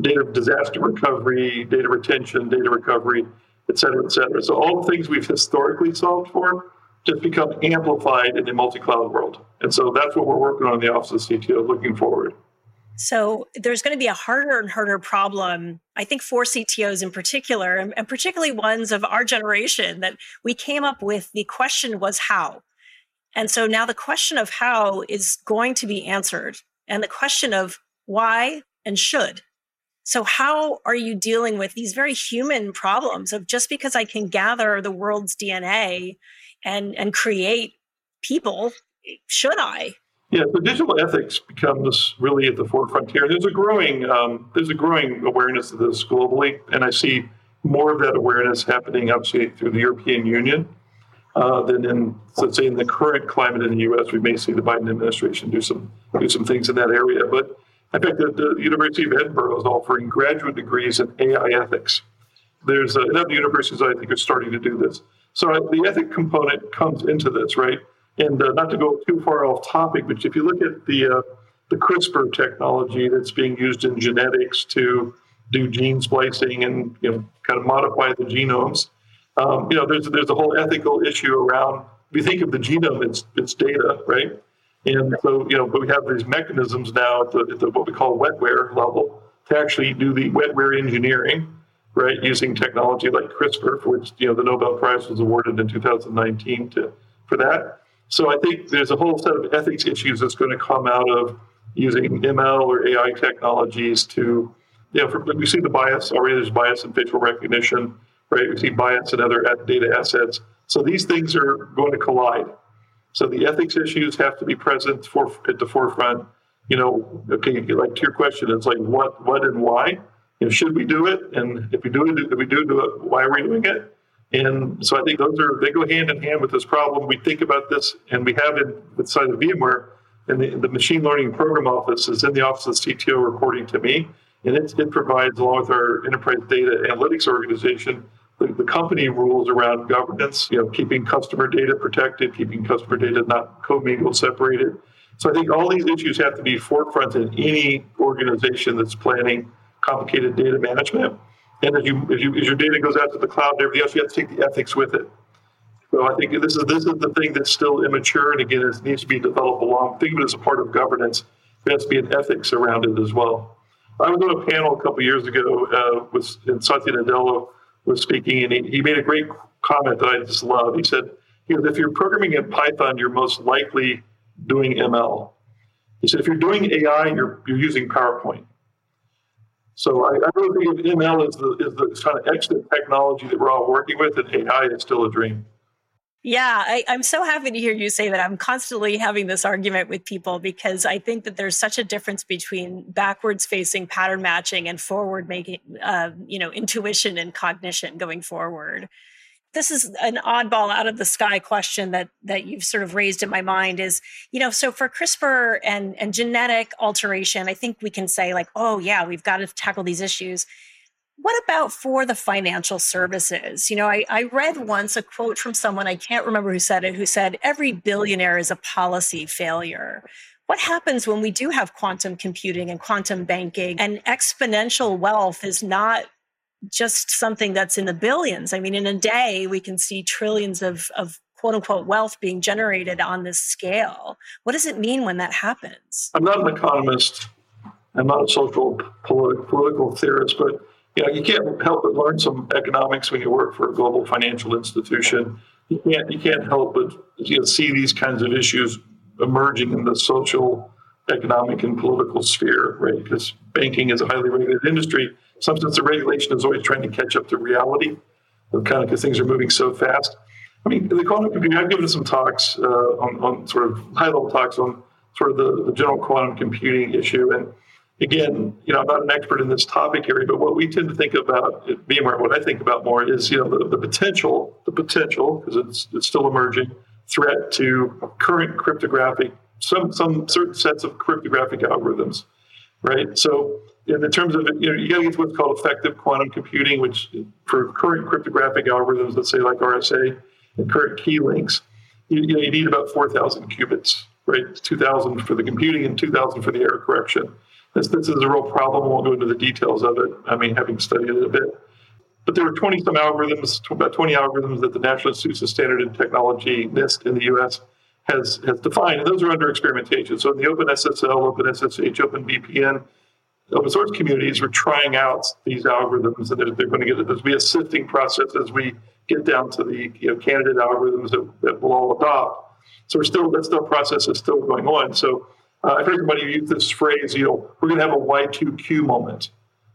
[0.00, 3.24] data disaster recovery, data retention, data recovery
[3.68, 4.42] et cetera, et cetera.
[4.42, 6.72] So all the things we've historically solved for
[7.04, 9.44] just become amplified in the multi-cloud world.
[9.60, 12.34] And so that's what we're working on in the Office of CTO looking forward.
[12.96, 17.10] So there's going to be a harder and harder problem, I think, for CTOs in
[17.10, 21.30] particular, and, particularly ones of our generation that we came up with.
[21.32, 22.62] The question was how.
[23.34, 27.54] And so now the question of how is going to be answered, and the question
[27.54, 29.42] of why and should
[30.04, 34.26] so, how are you dealing with these very human problems of just because I can
[34.26, 36.16] gather the world's DNA
[36.64, 37.74] and, and create
[38.20, 38.72] people,
[39.28, 39.92] should I?
[40.32, 43.28] Yeah, so digital ethics becomes really at the forefront here.
[43.28, 47.28] There's a growing um, there's a growing awareness of this globally, and I see
[47.64, 50.66] more of that awareness happening obviously through the European Union
[51.36, 54.10] uh, than in let's say in the current climate in the U.S.
[54.10, 57.54] We may see the Biden administration do some do some things in that area, but
[57.94, 62.00] In fact, the, the University of Edinburgh is offering graduate degrees in AI ethics.
[62.66, 65.02] There's uh, other universities I think are starting to do this.
[65.34, 67.78] So uh, the ethic component comes into this, right?
[68.18, 71.06] And uh, not to go too far off topic, but if you look at the
[71.08, 71.22] uh,
[71.70, 75.14] the CRISPR technology that's being used in genetics to
[75.50, 78.90] do gene splicing and you know kind of modify the genomes,
[79.38, 81.86] um, you know there's there's a whole ethical issue around.
[82.10, 84.32] If you think of the genome, it's it's data, right?
[84.84, 87.86] And so you know, but we have these mechanisms now at the, at the what
[87.86, 91.48] we call wetware level to actually do the wetware engineering,
[91.94, 95.68] right, using technology like CRISPR, for which you know the Nobel Prize was awarded in
[95.68, 96.92] 2019 to
[97.26, 97.81] for that.
[98.12, 101.08] So I think there's a whole set of ethics issues that's going to come out
[101.08, 101.40] of
[101.74, 104.54] using ML or AI technologies to,
[104.92, 106.34] you know, for, we see the bias already.
[106.34, 107.94] There's bias in facial recognition,
[108.28, 108.50] right?
[108.50, 110.42] We see bias in other data assets.
[110.66, 112.44] So these things are going to collide.
[113.14, 116.26] So the ethics issues have to be present for, at the forefront.
[116.68, 119.86] You know, okay, like to your question, it's like what, what, and why.
[120.38, 121.20] You know, should we do it?
[121.32, 123.91] And if we do it, if we do do it, why are we doing it?
[124.32, 127.06] And so I think those are they go hand in hand with this problem.
[127.06, 129.88] We think about this, and we have it inside of VMware
[130.28, 133.66] and the, the, machine learning program office is in the office of the CTO reporting
[133.66, 134.08] to me.
[134.44, 138.04] And it, it provides, along with our enterprise data analytics organization,
[138.38, 143.22] the, the, company rules around governance, you know, keeping customer data protected, keeping customer data
[143.26, 144.76] not commingled, separated.
[145.18, 149.50] So I think all these issues have to be forefront in any organization that's planning
[149.80, 151.18] complicated data management.
[151.62, 153.82] And as, you, as, you, as your data goes out to the cloud and everything
[153.82, 155.08] else, you have to take the ethics with it.
[155.92, 158.82] So I think this is this is the thing that's still immature, and again, it
[158.82, 159.98] needs to be developed along.
[159.98, 161.24] Think of it as a part of governance.
[161.64, 163.58] There has to be an ethics around it as well.
[164.00, 167.48] I was on a panel a couple years ago uh, with and Satya Nadella
[167.84, 169.26] was speaking, and he, he made a great
[169.60, 170.74] comment that I just love.
[170.76, 171.10] He said,
[171.46, 174.02] you know, if you're programming in Python, you're most likely
[174.46, 175.30] doing ML.
[176.00, 178.46] He said, if you're doing AI, you're you're using PowerPoint.
[179.74, 183.26] So I, I really think of ML as the, is the kind of excellent technology
[183.28, 185.46] that we're all working with, and AI is still a dream.
[186.24, 188.20] Yeah, I, am so happy to hear you say that.
[188.20, 192.22] I'm constantly having this argument with people because I think that there's such a difference
[192.22, 198.22] between backwards facing pattern matching and forward making, uh, you know, intuition and cognition going
[198.22, 198.88] forward.
[199.54, 203.22] This is an oddball out of the sky question that that you've sort of raised
[203.22, 207.78] in my mind is, you know, so for CRISPR and and genetic alteration, I think
[207.82, 210.46] we can say like, oh yeah, we've got to tackle these issues
[211.22, 213.70] what about for the financial services?
[213.70, 216.84] You know, I, I, read once a quote from someone, I can't remember who said
[216.84, 220.02] it, who said, every billionaire is a policy failure.
[220.46, 225.62] What happens when we do have quantum computing and quantum banking and exponential wealth is
[225.62, 226.06] not
[226.70, 228.52] just something that's in the billions?
[228.52, 232.40] I mean, in a day, we can see trillions of, of quote unquote wealth being
[232.40, 234.16] generated on this scale.
[234.44, 236.10] What does it mean when that happens?
[236.14, 237.28] I'm not an economist,
[237.94, 240.60] I'm not a social political theorist, but
[240.96, 244.06] you know, you can't help but learn some economics when you work for a global
[244.06, 245.40] financial institution.
[245.68, 248.78] You can't you can't help but you know, see these kinds of issues
[249.20, 250.71] emerging in the social,
[251.12, 253.02] economic, and political sphere, right?
[253.02, 255.10] Because banking is a highly regulated industry.
[255.40, 257.96] Sometimes the regulation is always trying to catch up to reality,
[258.52, 260.16] kind of because things are moving so fast.
[260.64, 261.58] I mean, the quantum computing.
[261.58, 264.82] I've given some talks uh, on, on sort of high level talks on
[265.16, 267.52] sort of the, the general quantum computing issue, and
[268.00, 270.88] again, you know, I'm not an expert in this topic area, but what we tend
[270.88, 273.78] to think about at VMware, what I think about more is, you know, the, the
[273.78, 276.70] potential, the potential, because it's, it's still emerging,
[277.08, 282.24] threat to current cryptographic, some, some certain sets of cryptographic algorithms,
[282.82, 283.16] right?
[283.16, 286.30] So in terms of, you know, you got to get to what's called effective quantum
[286.30, 287.08] computing, which
[287.46, 290.20] for current cryptographic algorithms, let's say like RSA
[290.56, 291.62] and current key lengths,
[292.08, 294.54] you, you know, you need about 4,000 qubits, right?
[294.54, 297.32] 2,000 for the computing and 2,000 for the error correction.
[297.74, 298.84] This, this is a real problem.
[298.84, 300.10] I won't go into the details of it.
[300.26, 301.58] I mean, having studied it a bit.
[302.26, 305.82] But there were 20 some algorithms, about 20 algorithms that the National Institute of Standard
[305.82, 307.60] and Technology, NIST in the US,
[308.12, 309.00] has, has defined.
[309.00, 310.18] And those are under experimentation.
[310.18, 312.84] So in the OpenSSL, OpenSSH, OpenVPN,
[313.52, 317.22] open source communities, we're trying out these algorithms and they're, they're going to get, there's
[317.22, 318.74] be a sifting process as we
[319.08, 322.62] get down to the you know, candidate algorithms that, that we'll all adopt.
[322.86, 324.94] So we're still, that still process is still going on.
[324.94, 325.26] So
[325.64, 328.86] uh, I've heard somebody use this phrase, you know, we're going to have a Y2Q
[328.86, 329.30] moment.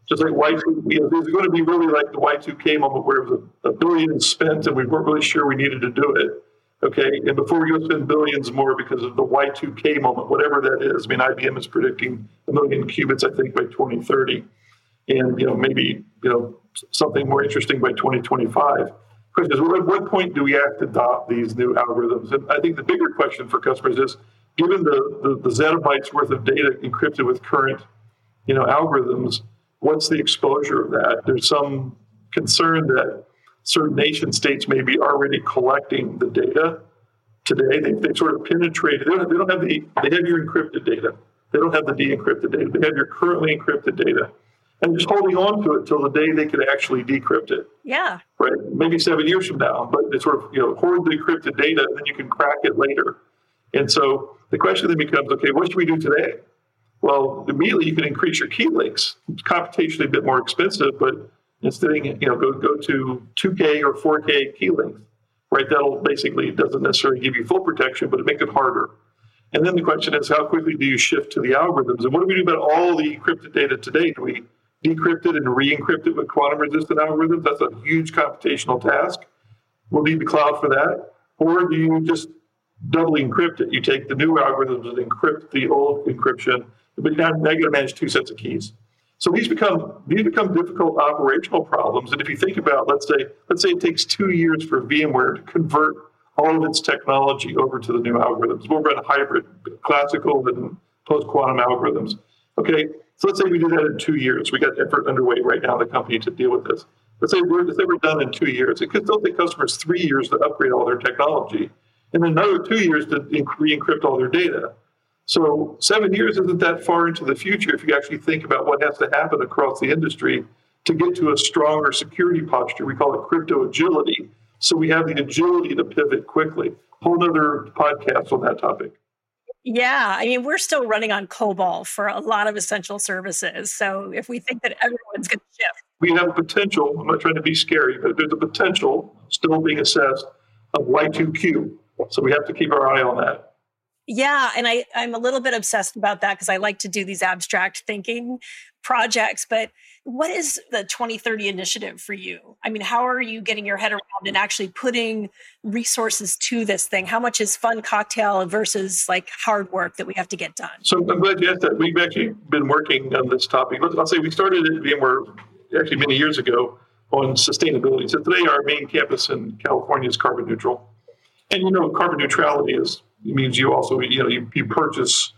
[0.07, 3.17] Just like Y2, you know, there's going to be really like the Y2K moment where
[3.17, 6.15] it was a, a billion spent and we weren't really sure we needed to do
[6.15, 6.43] it.
[6.83, 7.21] Okay.
[7.25, 11.07] And before we go spend billions more because of the Y2K moment, whatever that is,
[11.07, 14.45] I mean, IBM is predicting a million qubits, I think, by 2030.
[15.09, 16.59] And, you know, maybe, you know,
[16.91, 18.91] something more interesting by 2025.
[19.33, 22.31] Question is, at what point do we have to adopt these new algorithms?
[22.31, 24.17] And I think the bigger question for customers is,
[24.57, 27.81] given the, the, the zettabytes worth of data encrypted with current
[28.47, 29.41] you know, algorithms,
[29.79, 31.21] what's the exposure of that?
[31.25, 31.95] There's some
[32.31, 33.25] concern that
[33.67, 36.79] certain nation states may be already collecting the data
[37.43, 37.79] today.
[37.81, 39.07] They, they sort of penetrated.
[39.07, 41.15] They don't, they don't have the they have your encrypted data.
[41.51, 42.69] They don't have the de-encrypted data.
[42.73, 44.31] They have your currently encrypted data,
[44.81, 47.67] and just holding on to it till the day they could actually decrypt it.
[47.83, 48.19] Yeah.
[48.39, 48.53] Right.
[48.73, 51.85] Maybe seven years from now, but they sort of you know hoard the encrypted data,
[51.87, 53.17] and then you can crack it later.
[53.73, 56.35] And so the question then becomes, okay, what should we do today?
[57.01, 59.17] Well, immediately you can increase your key lengths.
[59.27, 61.29] It's computationally a bit more expensive, but
[61.61, 65.01] instead, of, you know, go go to 2K or 4K key length,
[65.51, 65.65] right?
[65.69, 68.91] That'll basically doesn't necessarily give you full protection, but it makes it harder.
[69.53, 72.03] And then the question is, how quickly do you shift to the algorithms?
[72.03, 74.11] And what do we do about all the encrypted data today?
[74.11, 74.43] Do we
[74.83, 77.43] decrypt it and re-encrypt it with quantum-resistant algorithms?
[77.43, 79.21] That's a huge computational task.
[79.89, 81.13] We'll need the cloud for that.
[81.37, 82.27] Or do you just
[82.89, 83.71] doubly encrypt it?
[83.71, 86.65] You take the new algorithms and encrypt the old encryption,
[86.97, 88.73] but now, now you got to manage two sets of keys.
[89.19, 92.11] So these become these become difficult operational problems.
[92.11, 95.37] And if you think about, let's say, let's say it takes two years for VMware
[95.37, 95.95] to convert
[96.37, 98.69] all of its technology over to the new algorithms.
[98.69, 99.45] We'll run hybrid,
[99.81, 100.77] classical and
[101.07, 102.19] post quantum algorithms.
[102.59, 104.51] Okay, so let's say we do that in two years.
[104.51, 106.85] We got effort underway right now in the company to deal with this.
[107.19, 108.81] Let's say we're, let's say we're done in two years.
[108.81, 111.71] It could still take customers three years to upgrade all their technology,
[112.13, 113.21] and another two years to
[113.59, 114.73] re-encrypt all their data.
[115.27, 118.81] So seven years isn't that far into the future if you actually think about what
[118.81, 120.45] has to happen across the industry
[120.85, 122.85] to get to a stronger security posture.
[122.85, 124.29] We call it crypto agility.
[124.59, 126.73] So we have the agility to pivot quickly.
[127.01, 128.93] Whole other podcast on that topic.
[129.65, 133.73] Yeah, I mean, we're still running on COBOL for a lot of essential services.
[133.73, 136.95] So if we think that everyone's going to shift, we have a potential.
[136.97, 140.25] I'm not trying to be scary, but there's a potential still being assessed
[140.73, 141.75] of Y2Q.
[142.11, 143.46] So we have to keep our eye on that.
[144.07, 147.03] Yeah, and I, I'm a little bit obsessed about that because I like to do
[147.03, 148.39] these abstract thinking
[148.81, 149.45] projects.
[149.47, 149.71] But
[150.05, 152.55] what is the 2030 initiative for you?
[152.63, 155.29] I mean, how are you getting your head around and actually putting
[155.61, 157.05] resources to this thing?
[157.05, 160.69] How much is fun cocktail versus like hard work that we have to get done?
[160.83, 161.77] So I'm glad you asked that.
[161.77, 163.81] We've actually been working on this topic.
[163.81, 165.37] I'll say we started at VMware
[165.77, 166.79] actually many years ago
[167.11, 168.09] on sustainability.
[168.09, 170.89] So today our main campus in California is carbon neutral.
[171.51, 173.01] And you know, carbon neutrality is
[173.35, 175.33] means you also you know you, you purchase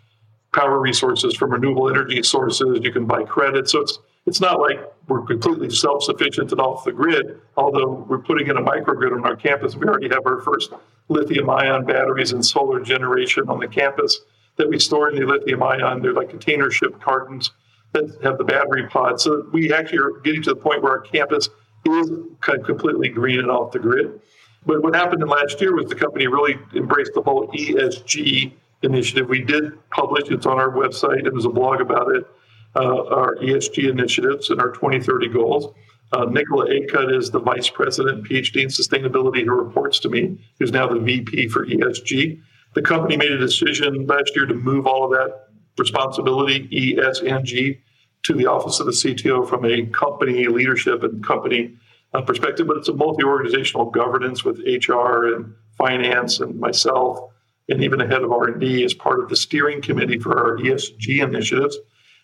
[0.54, 2.80] power resources from renewable energy sources.
[2.82, 6.92] You can buy credit, so it's it's not like we're completely self-sufficient and off the
[6.92, 7.40] grid.
[7.58, 10.72] Although we're putting in a microgrid on our campus, we already have our first
[11.08, 14.20] lithium-ion batteries and solar generation on the campus
[14.58, 16.02] that we store in the lithium-ion.
[16.02, 17.52] They're like container ship cartons
[17.94, 19.24] that have the battery pods.
[19.24, 21.50] So we actually are getting to the point where our campus
[21.86, 22.12] is
[22.66, 24.20] completely green and off the grid.
[24.66, 28.52] But what happened in last year was the company really embraced the whole ESG
[28.84, 29.30] initiative.
[29.30, 32.26] We did publish, it's on our website, and there's a blog about it,
[32.76, 35.74] uh, our ESG initiatives and our 2030 goals.
[36.12, 40.72] Uh, Nicola Acutt is the vice president, PhD in sustainability, who reports to me, who's
[40.72, 42.42] now the VP for ESG.
[42.74, 47.80] The company made a decision last year to move all of that responsibility, ESG,
[48.24, 51.78] to the office of the CTO from a company leadership and company
[52.14, 57.20] uh, perspective, but it's a multi-organizational governance with HR and finance and myself,
[57.70, 61.22] and even the head of R&D as part of the steering committee for our ESG
[61.22, 61.78] initiatives.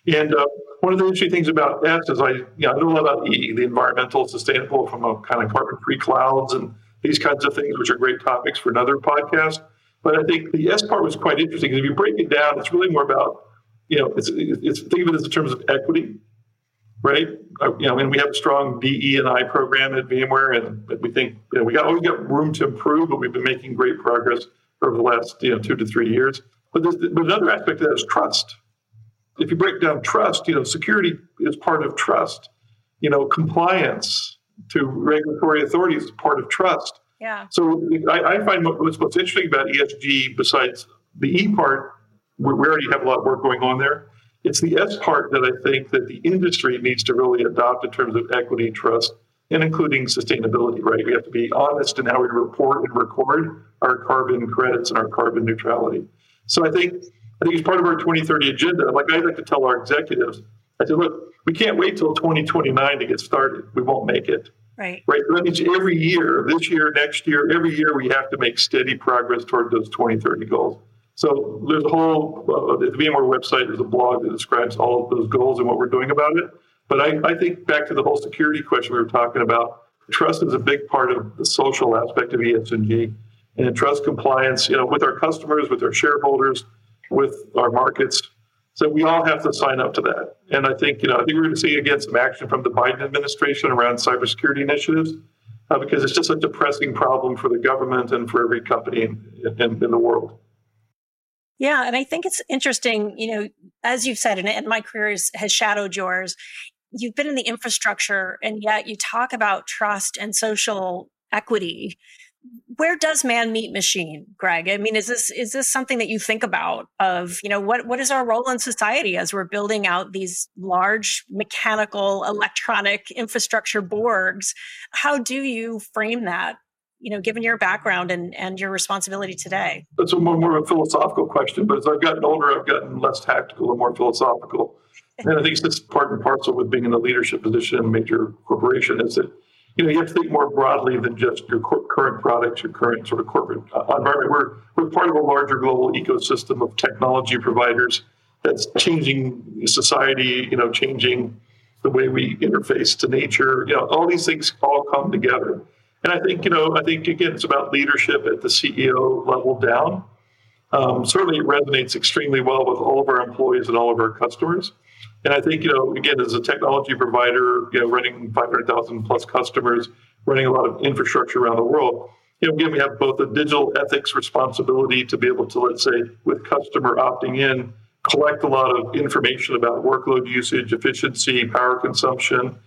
[0.08, 0.46] And uh,
[0.82, 3.00] one of the interesting things about S is I, you know, I know a lot
[3.02, 7.54] about E, the environmental, sustainable, from a kind of carbon-free clouds and these kinds of
[7.54, 9.62] things, which are great topics for another podcast.
[10.04, 12.60] But I think the S part was quite interesting because if you break it down,
[12.60, 13.44] it's really more about,
[13.88, 16.20] you know, it's, it's think of it as in terms of equity
[17.06, 17.28] right?
[17.62, 20.58] Uh, you know, I mean, we have a strong DE and I program at VMware,
[20.58, 23.44] and we think you know, we got always got room to improve, but we've been
[23.44, 24.46] making great progress
[24.82, 26.42] over the last you know two to three years.
[26.74, 28.56] But, but another aspect of that is trust.
[29.38, 32.50] If you break down trust, you know, security is part of trust.
[33.02, 34.40] You know, compliance
[34.72, 37.02] to regulatory authorities is part of trust.
[37.22, 37.46] Yeah.
[37.52, 40.88] So I, I find what's most interesting about ESG, besides
[41.20, 41.92] the E part,
[42.40, 44.08] we already have a lot of work going on there
[44.46, 47.92] it's the S part that I think that the industry needs to really adopt in
[47.92, 49.14] terms of equity, trust,
[49.50, 51.06] and including sustainability, right?
[51.06, 55.00] We have to be honest in how we report and record our carbon credits and
[55.00, 56.06] our carbon neutrality.
[56.46, 56.94] So I think
[57.42, 58.92] I think it's part of our 2030 agenda.
[58.92, 60.42] Like I like to tell our executives,
[60.80, 63.66] I said, look, we can't wait till 2029 to get started.
[63.76, 64.50] We won't make it.
[64.78, 65.04] Right.
[65.08, 65.22] Right.
[65.34, 68.96] That means every year, this year, next year, every year, we have to make steady
[68.96, 70.82] progress toward those 2030 goals.
[71.16, 75.10] So there's a whole, uh, the VMware website, there's a blog that describes all of
[75.10, 76.46] those goals and what we're doing about it.
[76.88, 80.44] But I, I think back to the whole security question we were talking about, trust
[80.44, 83.14] is a big part of the social aspect of ESG.
[83.58, 86.66] And trust compliance, you know, with our customers, with our shareholders,
[87.10, 88.22] with our markets,
[88.74, 90.36] So we all have to sign up to that.
[90.52, 92.62] And I think, you know, I think we're going to see again some action from
[92.64, 95.14] the Biden administration around cybersecurity initiatives
[95.70, 99.04] uh, because it's just such a pressing problem for the government and for every company
[99.04, 100.40] in, in, in the world.
[101.58, 103.48] Yeah, and I think it's interesting, you know,
[103.84, 106.36] as you've said, and, and my career is, has shadowed yours,
[106.92, 111.98] you've been in the infrastructure and yet you talk about trust and social equity.
[112.78, 114.70] Where does man meet machine greg?
[114.70, 117.88] I mean is this is this something that you think about of you know what
[117.88, 123.82] what is our role in society as we're building out these large mechanical electronic infrastructure
[123.82, 124.54] borgs?
[124.92, 126.58] How do you frame that
[127.06, 130.64] you know given your background and and your responsibility today that's a more, more of
[130.64, 134.76] a philosophical question but as i've gotten older i've gotten less tactical and more philosophical
[135.20, 137.88] and i think it's part and parcel with being in a leadership position in a
[137.88, 139.32] major corporation is that
[139.78, 143.06] you know, you have to think more broadly than just your current products, your current
[143.06, 144.32] sort of corporate uh, environment.
[144.32, 148.04] We're, we're part of a larger global ecosystem of technology providers
[148.42, 151.42] that's changing society, you know, changing
[151.84, 153.66] the way we interface to nature.
[153.68, 155.62] You know, all these things all come together.
[156.06, 159.60] And I think, you know, I think again, it's about leadership at the CEO level
[159.60, 160.04] down.
[160.72, 164.12] Um, certainly, it resonates extremely well with all of our employees and all of our
[164.12, 164.74] customers.
[165.24, 169.26] And I think, you know, again, as a technology provider, you know, running 500,000 plus
[169.26, 169.90] customers,
[170.28, 173.26] running a lot of infrastructure around the world, you know, again, we have both a
[173.26, 177.74] digital ethics responsibility to be able to, let's say, with customer opting in,
[178.08, 182.60] collect a lot of information about workload usage, efficiency, power consumption,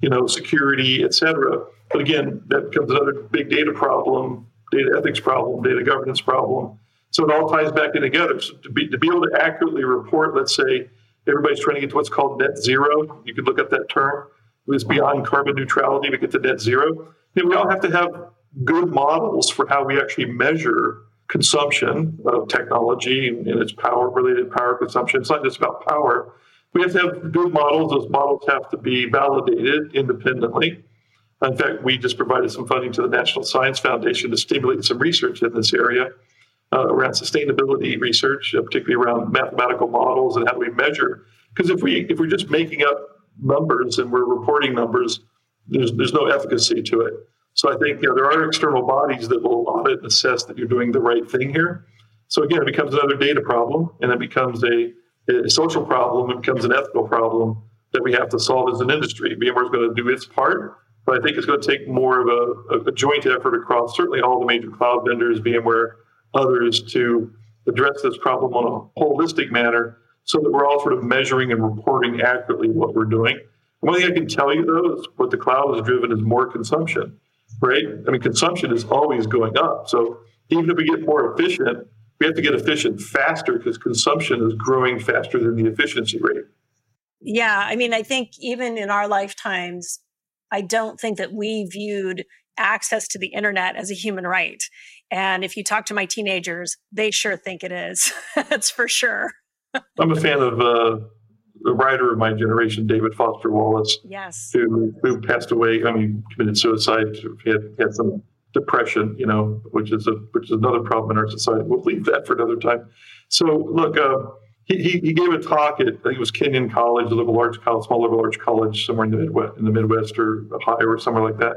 [0.00, 1.64] you know, security, et cetera.
[1.90, 6.78] But again, that becomes another big data problem, data ethics problem, data governance problem.
[7.10, 8.40] So it all ties back in together.
[8.40, 10.88] So to be to be able to accurately report, let's say,
[11.28, 13.20] Everybody's trying to get to what's called net zero.
[13.24, 14.28] You could look up that term.
[14.66, 17.08] It was beyond carbon neutrality to get to net zero.
[17.34, 18.10] And we all have to have
[18.64, 24.76] good models for how we actually measure consumption of technology and its power related power
[24.76, 25.20] consumption.
[25.20, 26.32] It's not just about power.
[26.76, 27.90] We have to have good models.
[27.90, 30.84] Those models have to be validated independently.
[31.42, 34.98] In fact, we just provided some funding to the National Science Foundation to stimulate some
[34.98, 36.10] research in this area
[36.74, 41.24] uh, around sustainability research, uh, particularly around mathematical models and how do we measure.
[41.54, 42.98] Because if we if we're just making up
[43.40, 45.20] numbers and we're reporting numbers,
[45.68, 47.14] there's there's no efficacy to it.
[47.54, 50.58] So I think you know, there are external bodies that will audit and assess that
[50.58, 51.86] you're doing the right thing here.
[52.28, 54.92] So again, it becomes another data problem, and it becomes a,
[55.28, 56.40] a social problem.
[56.40, 57.62] Becomes an ethical problem
[57.92, 59.36] that we have to solve as an industry.
[59.36, 62.20] VMware is going to do its part, but I think it's going to take more
[62.20, 65.92] of a, a joint effort across certainly all the major cloud vendors, VMware,
[66.34, 67.32] others to
[67.66, 71.62] address this problem on a holistic manner so that we're all sort of measuring and
[71.62, 73.38] reporting accurately what we're doing.
[73.80, 76.50] One thing I can tell you though is what the cloud has driven is more
[76.50, 77.18] consumption,
[77.60, 77.84] right?
[78.06, 79.88] I mean, consumption is always going up.
[79.88, 80.18] So
[80.48, 81.86] even if we get more efficient,
[82.18, 86.44] we have to get efficient faster because consumption is growing faster than the efficiency rate.
[87.20, 87.64] Yeah.
[87.66, 90.00] I mean, I think even in our lifetimes,
[90.50, 92.24] I don't think that we viewed
[92.58, 94.62] access to the internet as a human right.
[95.10, 98.12] And if you talk to my teenagers, they sure think it is.
[98.34, 99.32] That's for sure.
[99.98, 100.98] I'm a fan of uh,
[101.62, 103.98] the writer of my generation, David Foster Wallace.
[104.04, 104.50] Yes.
[104.54, 108.22] Who, who passed away, I mean, committed suicide, he had, had some
[108.58, 111.64] depression, you know, which is a which is another problem in our society.
[111.64, 112.88] We'll leave that for another time.
[113.28, 114.30] So look, uh,
[114.64, 117.60] he, he, gave a talk at I think it was Kenyon College, a little large
[117.60, 120.98] college, small liberal arts college somewhere in the Midwest, in the Midwest or Ohio or
[120.98, 121.56] somewhere like that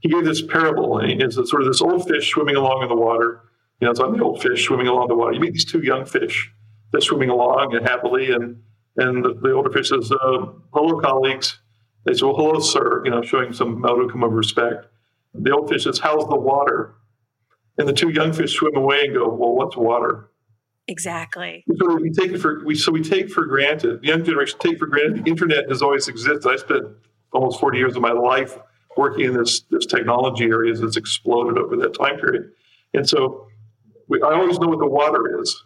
[0.00, 2.96] he gave this parable, and it's sort of this old fish swimming along in the
[2.96, 3.42] water.
[3.80, 5.32] You know, it's like the old fish swimming along the water.
[5.32, 6.50] You meet these two young fish,
[6.90, 8.62] they're swimming along and happily, and
[8.96, 11.60] and the, the older fish says, uh, "Hello, colleagues."
[12.04, 14.86] They say, "Well, hello, sir." You know, showing some modicum of respect.
[15.34, 16.94] The old fish says, "How's the water?"
[17.78, 20.30] And the two young fish swim away and go, "Well, what's water?"
[20.88, 21.64] Exactly.
[21.78, 24.02] So we take it for we so we take for granted.
[24.02, 26.50] The young generation take for granted the internet has always existed.
[26.50, 26.86] I spent
[27.32, 28.58] almost forty years of my life
[28.96, 32.50] working in this, this technology areas that's exploded over that time period.
[32.94, 33.46] And so
[34.08, 35.64] we, I always know what the water is,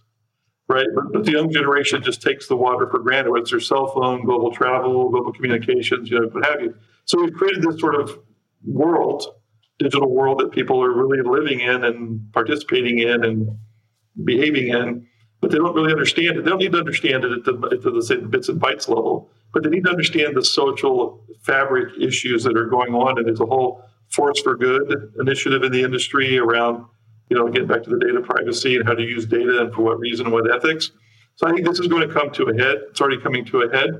[0.69, 0.87] right?
[0.95, 3.87] But, but, the young generation just takes the water for granted, whether it's their cell
[3.89, 6.75] phone, global travel, global communications, you know, what have you.
[7.07, 8.19] So we've created this sort of
[8.67, 9.25] world,
[9.79, 13.49] digital world that people are really living in and participating in and
[14.25, 15.07] behaving in,
[15.41, 16.45] but they don't really understand it.
[16.45, 19.63] They don't need to understand it at the, at the, bits and bytes level but
[19.63, 23.17] they need to understand the social fabric issues that are going on.
[23.17, 26.85] And there's a whole Force for Good initiative in the industry around,
[27.31, 29.83] you know, getting back to the data privacy and how to use data and for
[29.83, 30.91] what reason and what ethics.
[31.37, 32.79] So I think this is going to come to a head.
[32.91, 33.91] It's already coming to a head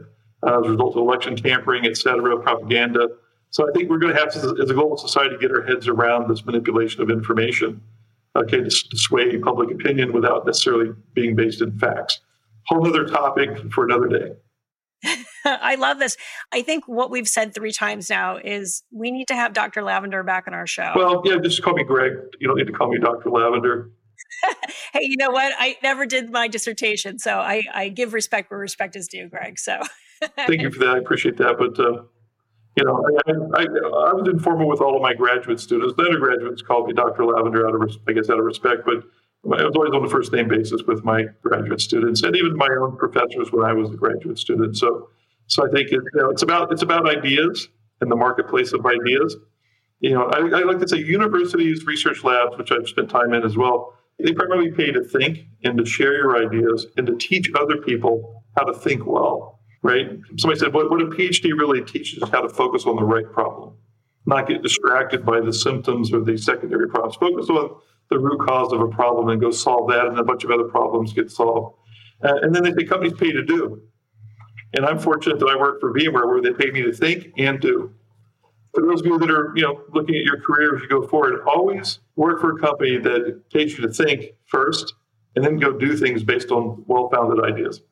[0.47, 3.09] uh, as a result of election tampering, et cetera, propaganda.
[3.55, 5.87] So I think we're going to have, to, as a global society, get our heads
[5.87, 7.81] around this manipulation of information,
[8.35, 12.19] okay, to, to sway public opinion without necessarily being based in facts.
[12.67, 14.33] whole other topic for another day.
[15.45, 16.17] I love this.
[16.53, 19.85] I think what we've said three times now is we need to have Dr.
[19.85, 20.91] Lavender back on our show.
[20.97, 22.15] Well, yeah, just call me Greg.
[22.41, 23.31] You don't need to call me Dr.
[23.31, 23.93] Lavender.
[24.93, 25.53] hey, you know what?
[25.57, 29.61] I never did my dissertation, so I, I give respect where respect is due, Greg.
[29.61, 29.79] So
[30.37, 30.97] thank you for that.
[30.97, 31.55] I appreciate that.
[31.57, 32.03] But uh,
[32.77, 35.95] you know, I, I, I, was informal with all of my graduate students.
[35.97, 37.25] The undergraduates called me Dr.
[37.25, 38.85] Lavender out of, I guess, out of respect.
[38.85, 39.05] But
[39.59, 42.69] I was always on a first name basis with my graduate students, and even my
[42.81, 44.77] own professors when I was a graduate student.
[44.77, 45.09] So,
[45.47, 47.69] so I think it, you know, it's about it's about ideas
[48.01, 49.37] and the marketplace of ideas.
[50.01, 53.45] You know, I, I like to say universities, research labs, which I've spent time in
[53.45, 53.95] as well.
[54.19, 58.43] They primarily pay to think and to share your ideas and to teach other people
[58.57, 59.54] how to think well
[59.85, 60.19] right?
[60.39, 63.31] Somebody said, what, what a PhD really teaches is how to focus on the right
[63.31, 63.75] problem,
[64.27, 67.17] not get distracted by the symptoms or the secondary problems.
[67.17, 67.77] Focus on
[68.09, 70.65] the root cause of a problem and go solve that, and a bunch of other
[70.65, 71.77] problems get solved.
[72.25, 73.83] Uh, and then they say companies pay to do.
[74.73, 77.61] And I'm fortunate that I work for VMware where they pay me to think and
[77.61, 77.93] do.
[78.75, 81.07] For those of you that are, you know, looking at your career as you go
[81.07, 84.95] forward, always work for a company that takes you to think first
[85.37, 87.83] and then go do things based on well-founded ideas.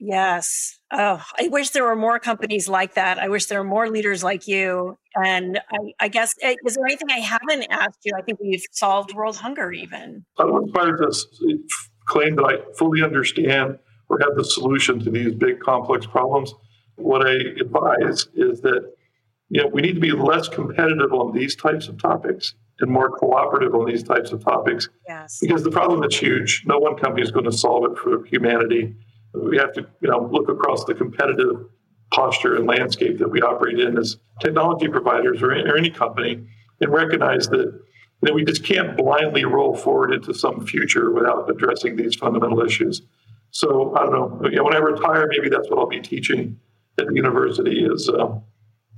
[0.00, 0.78] Yes.
[0.92, 3.18] Oh, I wish there were more companies like that.
[3.18, 4.96] I wish there were more leaders like you.
[5.16, 8.12] And I, I guess, eh, is there anything I haven't asked you?
[8.16, 10.24] I think we've solved world hunger even.
[10.38, 11.12] I don't aspire to
[12.06, 13.78] claim that I fully understand
[14.08, 16.54] or have the solution to these big complex problems.
[16.96, 18.92] What I advise is that
[19.50, 23.10] you know we need to be less competitive on these types of topics and more
[23.10, 24.88] cooperative on these types of topics.
[25.08, 25.38] Yes.
[25.40, 26.62] Because the problem is huge.
[26.66, 28.94] No one company is going to solve it for humanity
[29.42, 31.66] we have to you know look across the competitive
[32.12, 36.46] posture and landscape that we operate in as technology providers or, or any company
[36.80, 37.80] and recognize that
[38.22, 43.02] that we just can't blindly roll forward into some future without addressing these fundamental issues.
[43.50, 44.48] So I don't know.
[44.48, 46.58] You know when I retire, maybe that's what I'll be teaching
[46.98, 48.38] at the university is, uh,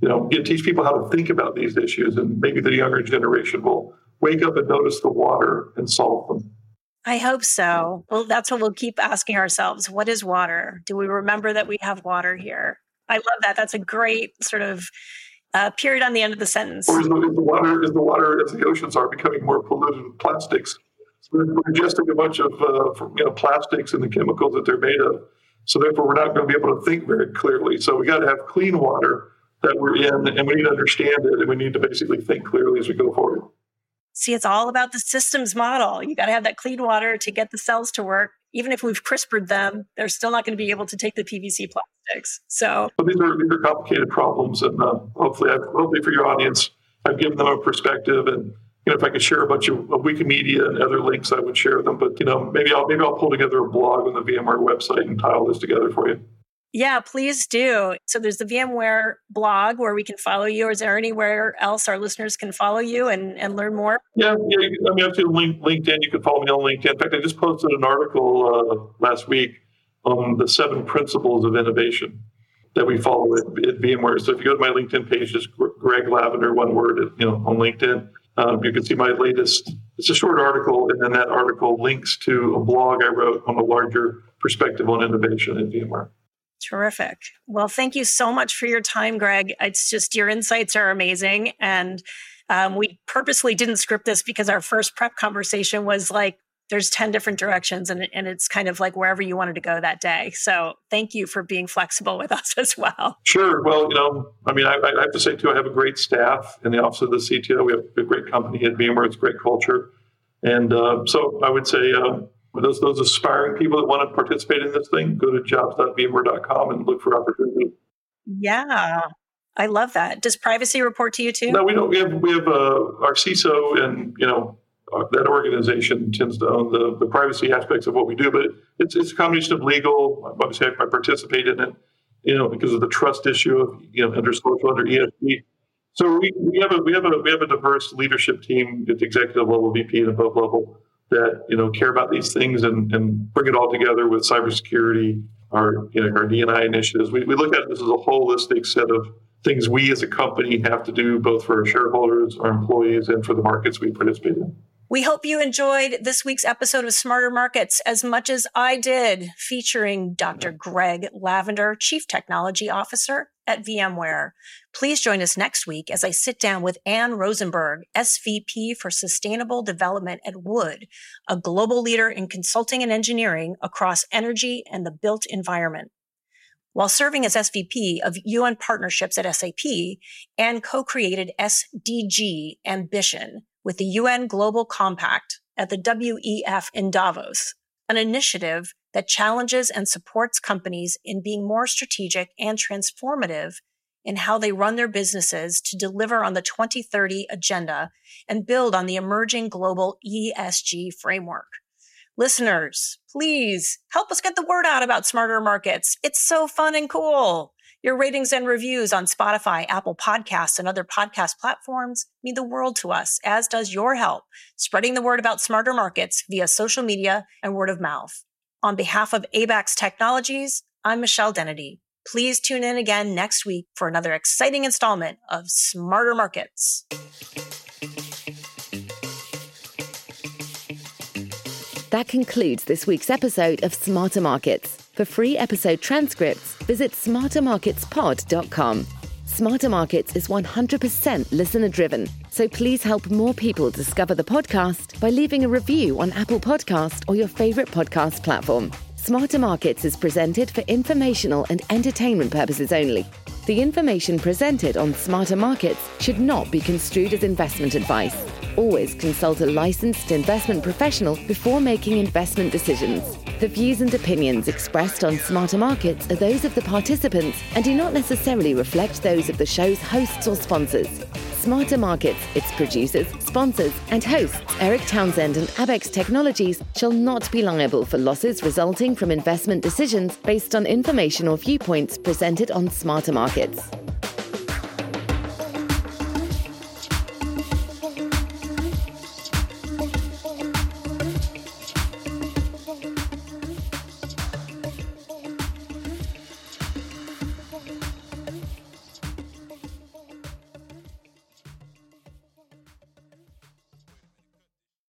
[0.01, 3.03] you know, get, teach people how to think about these issues, and maybe the younger
[3.03, 6.51] generation will wake up and notice the water and solve them.
[7.05, 8.05] I hope so.
[8.09, 9.89] Well, that's what we'll keep asking ourselves.
[9.89, 10.81] What is water?
[10.85, 12.79] Do we remember that we have water here?
[13.09, 13.55] I love that.
[13.55, 14.83] That's a great sort of
[15.53, 16.87] uh, period on the end of the sentence.
[16.87, 19.63] Or is the, is the water, is the water as the oceans are becoming more
[19.63, 20.77] polluted with plastics?
[21.31, 24.99] We're ingesting a bunch of uh, you know, plastics and the chemicals that they're made
[24.99, 25.21] of.
[25.65, 27.77] So therefore, we're not going to be able to think very clearly.
[27.77, 29.29] So we got to have clean water
[29.63, 32.45] that we're in, and we need to understand it, and we need to basically think
[32.45, 33.43] clearly as we go forward.
[34.13, 36.03] See, it's all about the systems model.
[36.03, 38.31] You got to have that clean water to get the cells to work.
[38.53, 41.23] Even if we've CRISPRed them, they're still not going to be able to take the
[41.23, 42.41] PVC plastics.
[42.47, 46.71] So these are these are complicated problems, and uh, hopefully, I've, hopefully for your audience,
[47.05, 48.27] I've given them a perspective.
[48.27, 48.53] And
[48.85, 51.39] you know, if I could share a bunch of, of Wikimedia and other links, I
[51.39, 51.97] would share them.
[51.97, 55.07] But you know, maybe I'll maybe I'll pull together a blog on the VMware website
[55.07, 56.19] and tile this together for you.
[56.73, 57.95] Yeah, please do.
[58.05, 60.67] So there's the VMware blog where we can follow you.
[60.67, 63.99] Or is there anywhere else our listeners can follow you and, and learn more?
[64.15, 64.57] Yeah, yeah.
[64.57, 65.97] I mean, obviously, LinkedIn.
[66.01, 66.93] You can follow me on LinkedIn.
[66.93, 69.51] In fact, I just posted an article uh, last week
[70.05, 72.23] on the seven principles of innovation
[72.75, 74.21] that we follow at, at, VMware.
[74.21, 77.35] So if you go to my LinkedIn page, just Greg Lavender, one word, you know,
[77.45, 78.07] on LinkedIn,
[78.37, 79.75] um, you can see my latest.
[79.97, 83.57] It's a short article, and then that article links to a blog I wrote on
[83.57, 86.09] a larger perspective on innovation at VMware.
[86.61, 87.17] Terrific.
[87.47, 89.53] Well, thank you so much for your time, Greg.
[89.59, 91.53] It's just your insights are amazing.
[91.59, 92.01] And
[92.49, 96.37] um, we purposely didn't script this because our first prep conversation was like,
[96.69, 99.79] there's 10 different directions and, and it's kind of like wherever you wanted to go
[99.79, 100.31] that day.
[100.33, 103.17] So thank you for being flexible with us as well.
[103.23, 103.61] Sure.
[103.61, 105.97] Well, you know, I mean, I, I have to say too, I have a great
[105.97, 107.65] staff in the office of the CTO.
[107.65, 109.05] We have a great company at VMware.
[109.05, 109.89] It's great culture.
[110.43, 112.21] And uh, so I would say, uh,
[112.59, 116.85] those those aspiring people that want to participate in this thing, go to jobs.vmware.com and
[116.85, 117.71] look for opportunity.
[118.25, 119.01] Yeah,
[119.55, 120.21] I love that.
[120.21, 121.51] Does privacy report to you too?
[121.51, 121.89] No, we don't.
[121.89, 124.57] We have we have uh, our CISO and you know
[124.93, 128.47] uh, that organization tends to own the, the privacy aspects of what we do, but
[128.79, 130.35] it's it's a combination of legal.
[130.41, 131.69] Obviously, I participate in it,
[132.23, 135.43] you know, because of the trust issue of you know under social under ESG.
[135.93, 138.99] So we, we have a we have a we have a diverse leadership team at
[138.99, 140.81] the executive level, VP and above level
[141.11, 145.23] that you know care about these things and, and bring it all together with cybersecurity,
[145.51, 147.11] our you know our DNI initiatives.
[147.11, 149.07] We, we look at this as a holistic set of
[149.43, 153.25] things we as a company have to do both for our shareholders, our employees, and
[153.25, 154.55] for the markets we participate in.
[154.89, 159.29] We hope you enjoyed this week's episode of Smarter Markets as much as I did,
[159.37, 160.51] featuring Dr.
[160.51, 164.31] Greg Lavender, Chief Technology Officer at VMware.
[164.73, 169.61] Please join us next week as I sit down with Ann Rosenberg, SVP for Sustainable
[169.61, 170.87] Development at Wood,
[171.27, 175.91] a global leader in consulting and engineering across energy and the built environment.
[176.71, 179.97] While serving as SVP of UN partnerships at SAP,
[180.37, 187.55] Ann co-created SDG Ambition with the UN Global Compact at the WEF in Davos,
[187.91, 193.55] an initiative that challenges and supports companies in being more strategic and transformative
[194.03, 197.91] in how they run their businesses to deliver on the 2030 agenda
[198.27, 201.47] and build on the emerging global ESG framework.
[202.17, 205.97] Listeners, please help us get the word out about smarter markets.
[206.03, 207.53] It's so fun and cool.
[207.83, 212.75] Your ratings and reviews on Spotify, Apple Podcasts, and other podcast platforms mean the world
[212.75, 214.25] to us, as does your help
[214.55, 218.23] spreading the word about smarter markets via social media and word of mouth.
[218.61, 221.79] On behalf of Abaxx Technologies, I'm Michelle Dennedy.
[222.07, 226.85] Please tune in again next week for another exciting installment of Smarter Markets.
[231.89, 234.80] That concludes this week's episode of Smarter Markets.
[234.93, 238.85] For free episode transcripts, visit smartermarketspod.com.
[239.25, 245.09] Smarter Markets is 100% listener driven, so please help more people discover the podcast by
[245.09, 248.69] leaving a review on Apple Podcast or your favorite podcast platform.
[248.97, 253.05] Smarter Markets is presented for informational and entertainment purposes only.
[253.45, 258.29] The information presented on Smarter Markets should not be construed as investment advice.
[258.57, 263.17] Always consult a licensed investment professional before making investment decisions.
[263.41, 267.73] The views and opinions expressed on Smarter Markets are those of the participants and do
[267.73, 270.87] not necessarily reflect those of the show's hosts or sponsors.
[271.39, 277.41] Smarter Markets, its producers, sponsors, and hosts, Eric Townsend and Abaxx Technologies, shall not be
[277.41, 283.11] liable for losses resulting from investment decisions based on information or viewpoints presented on Smarter
[283.11, 283.71] Markets.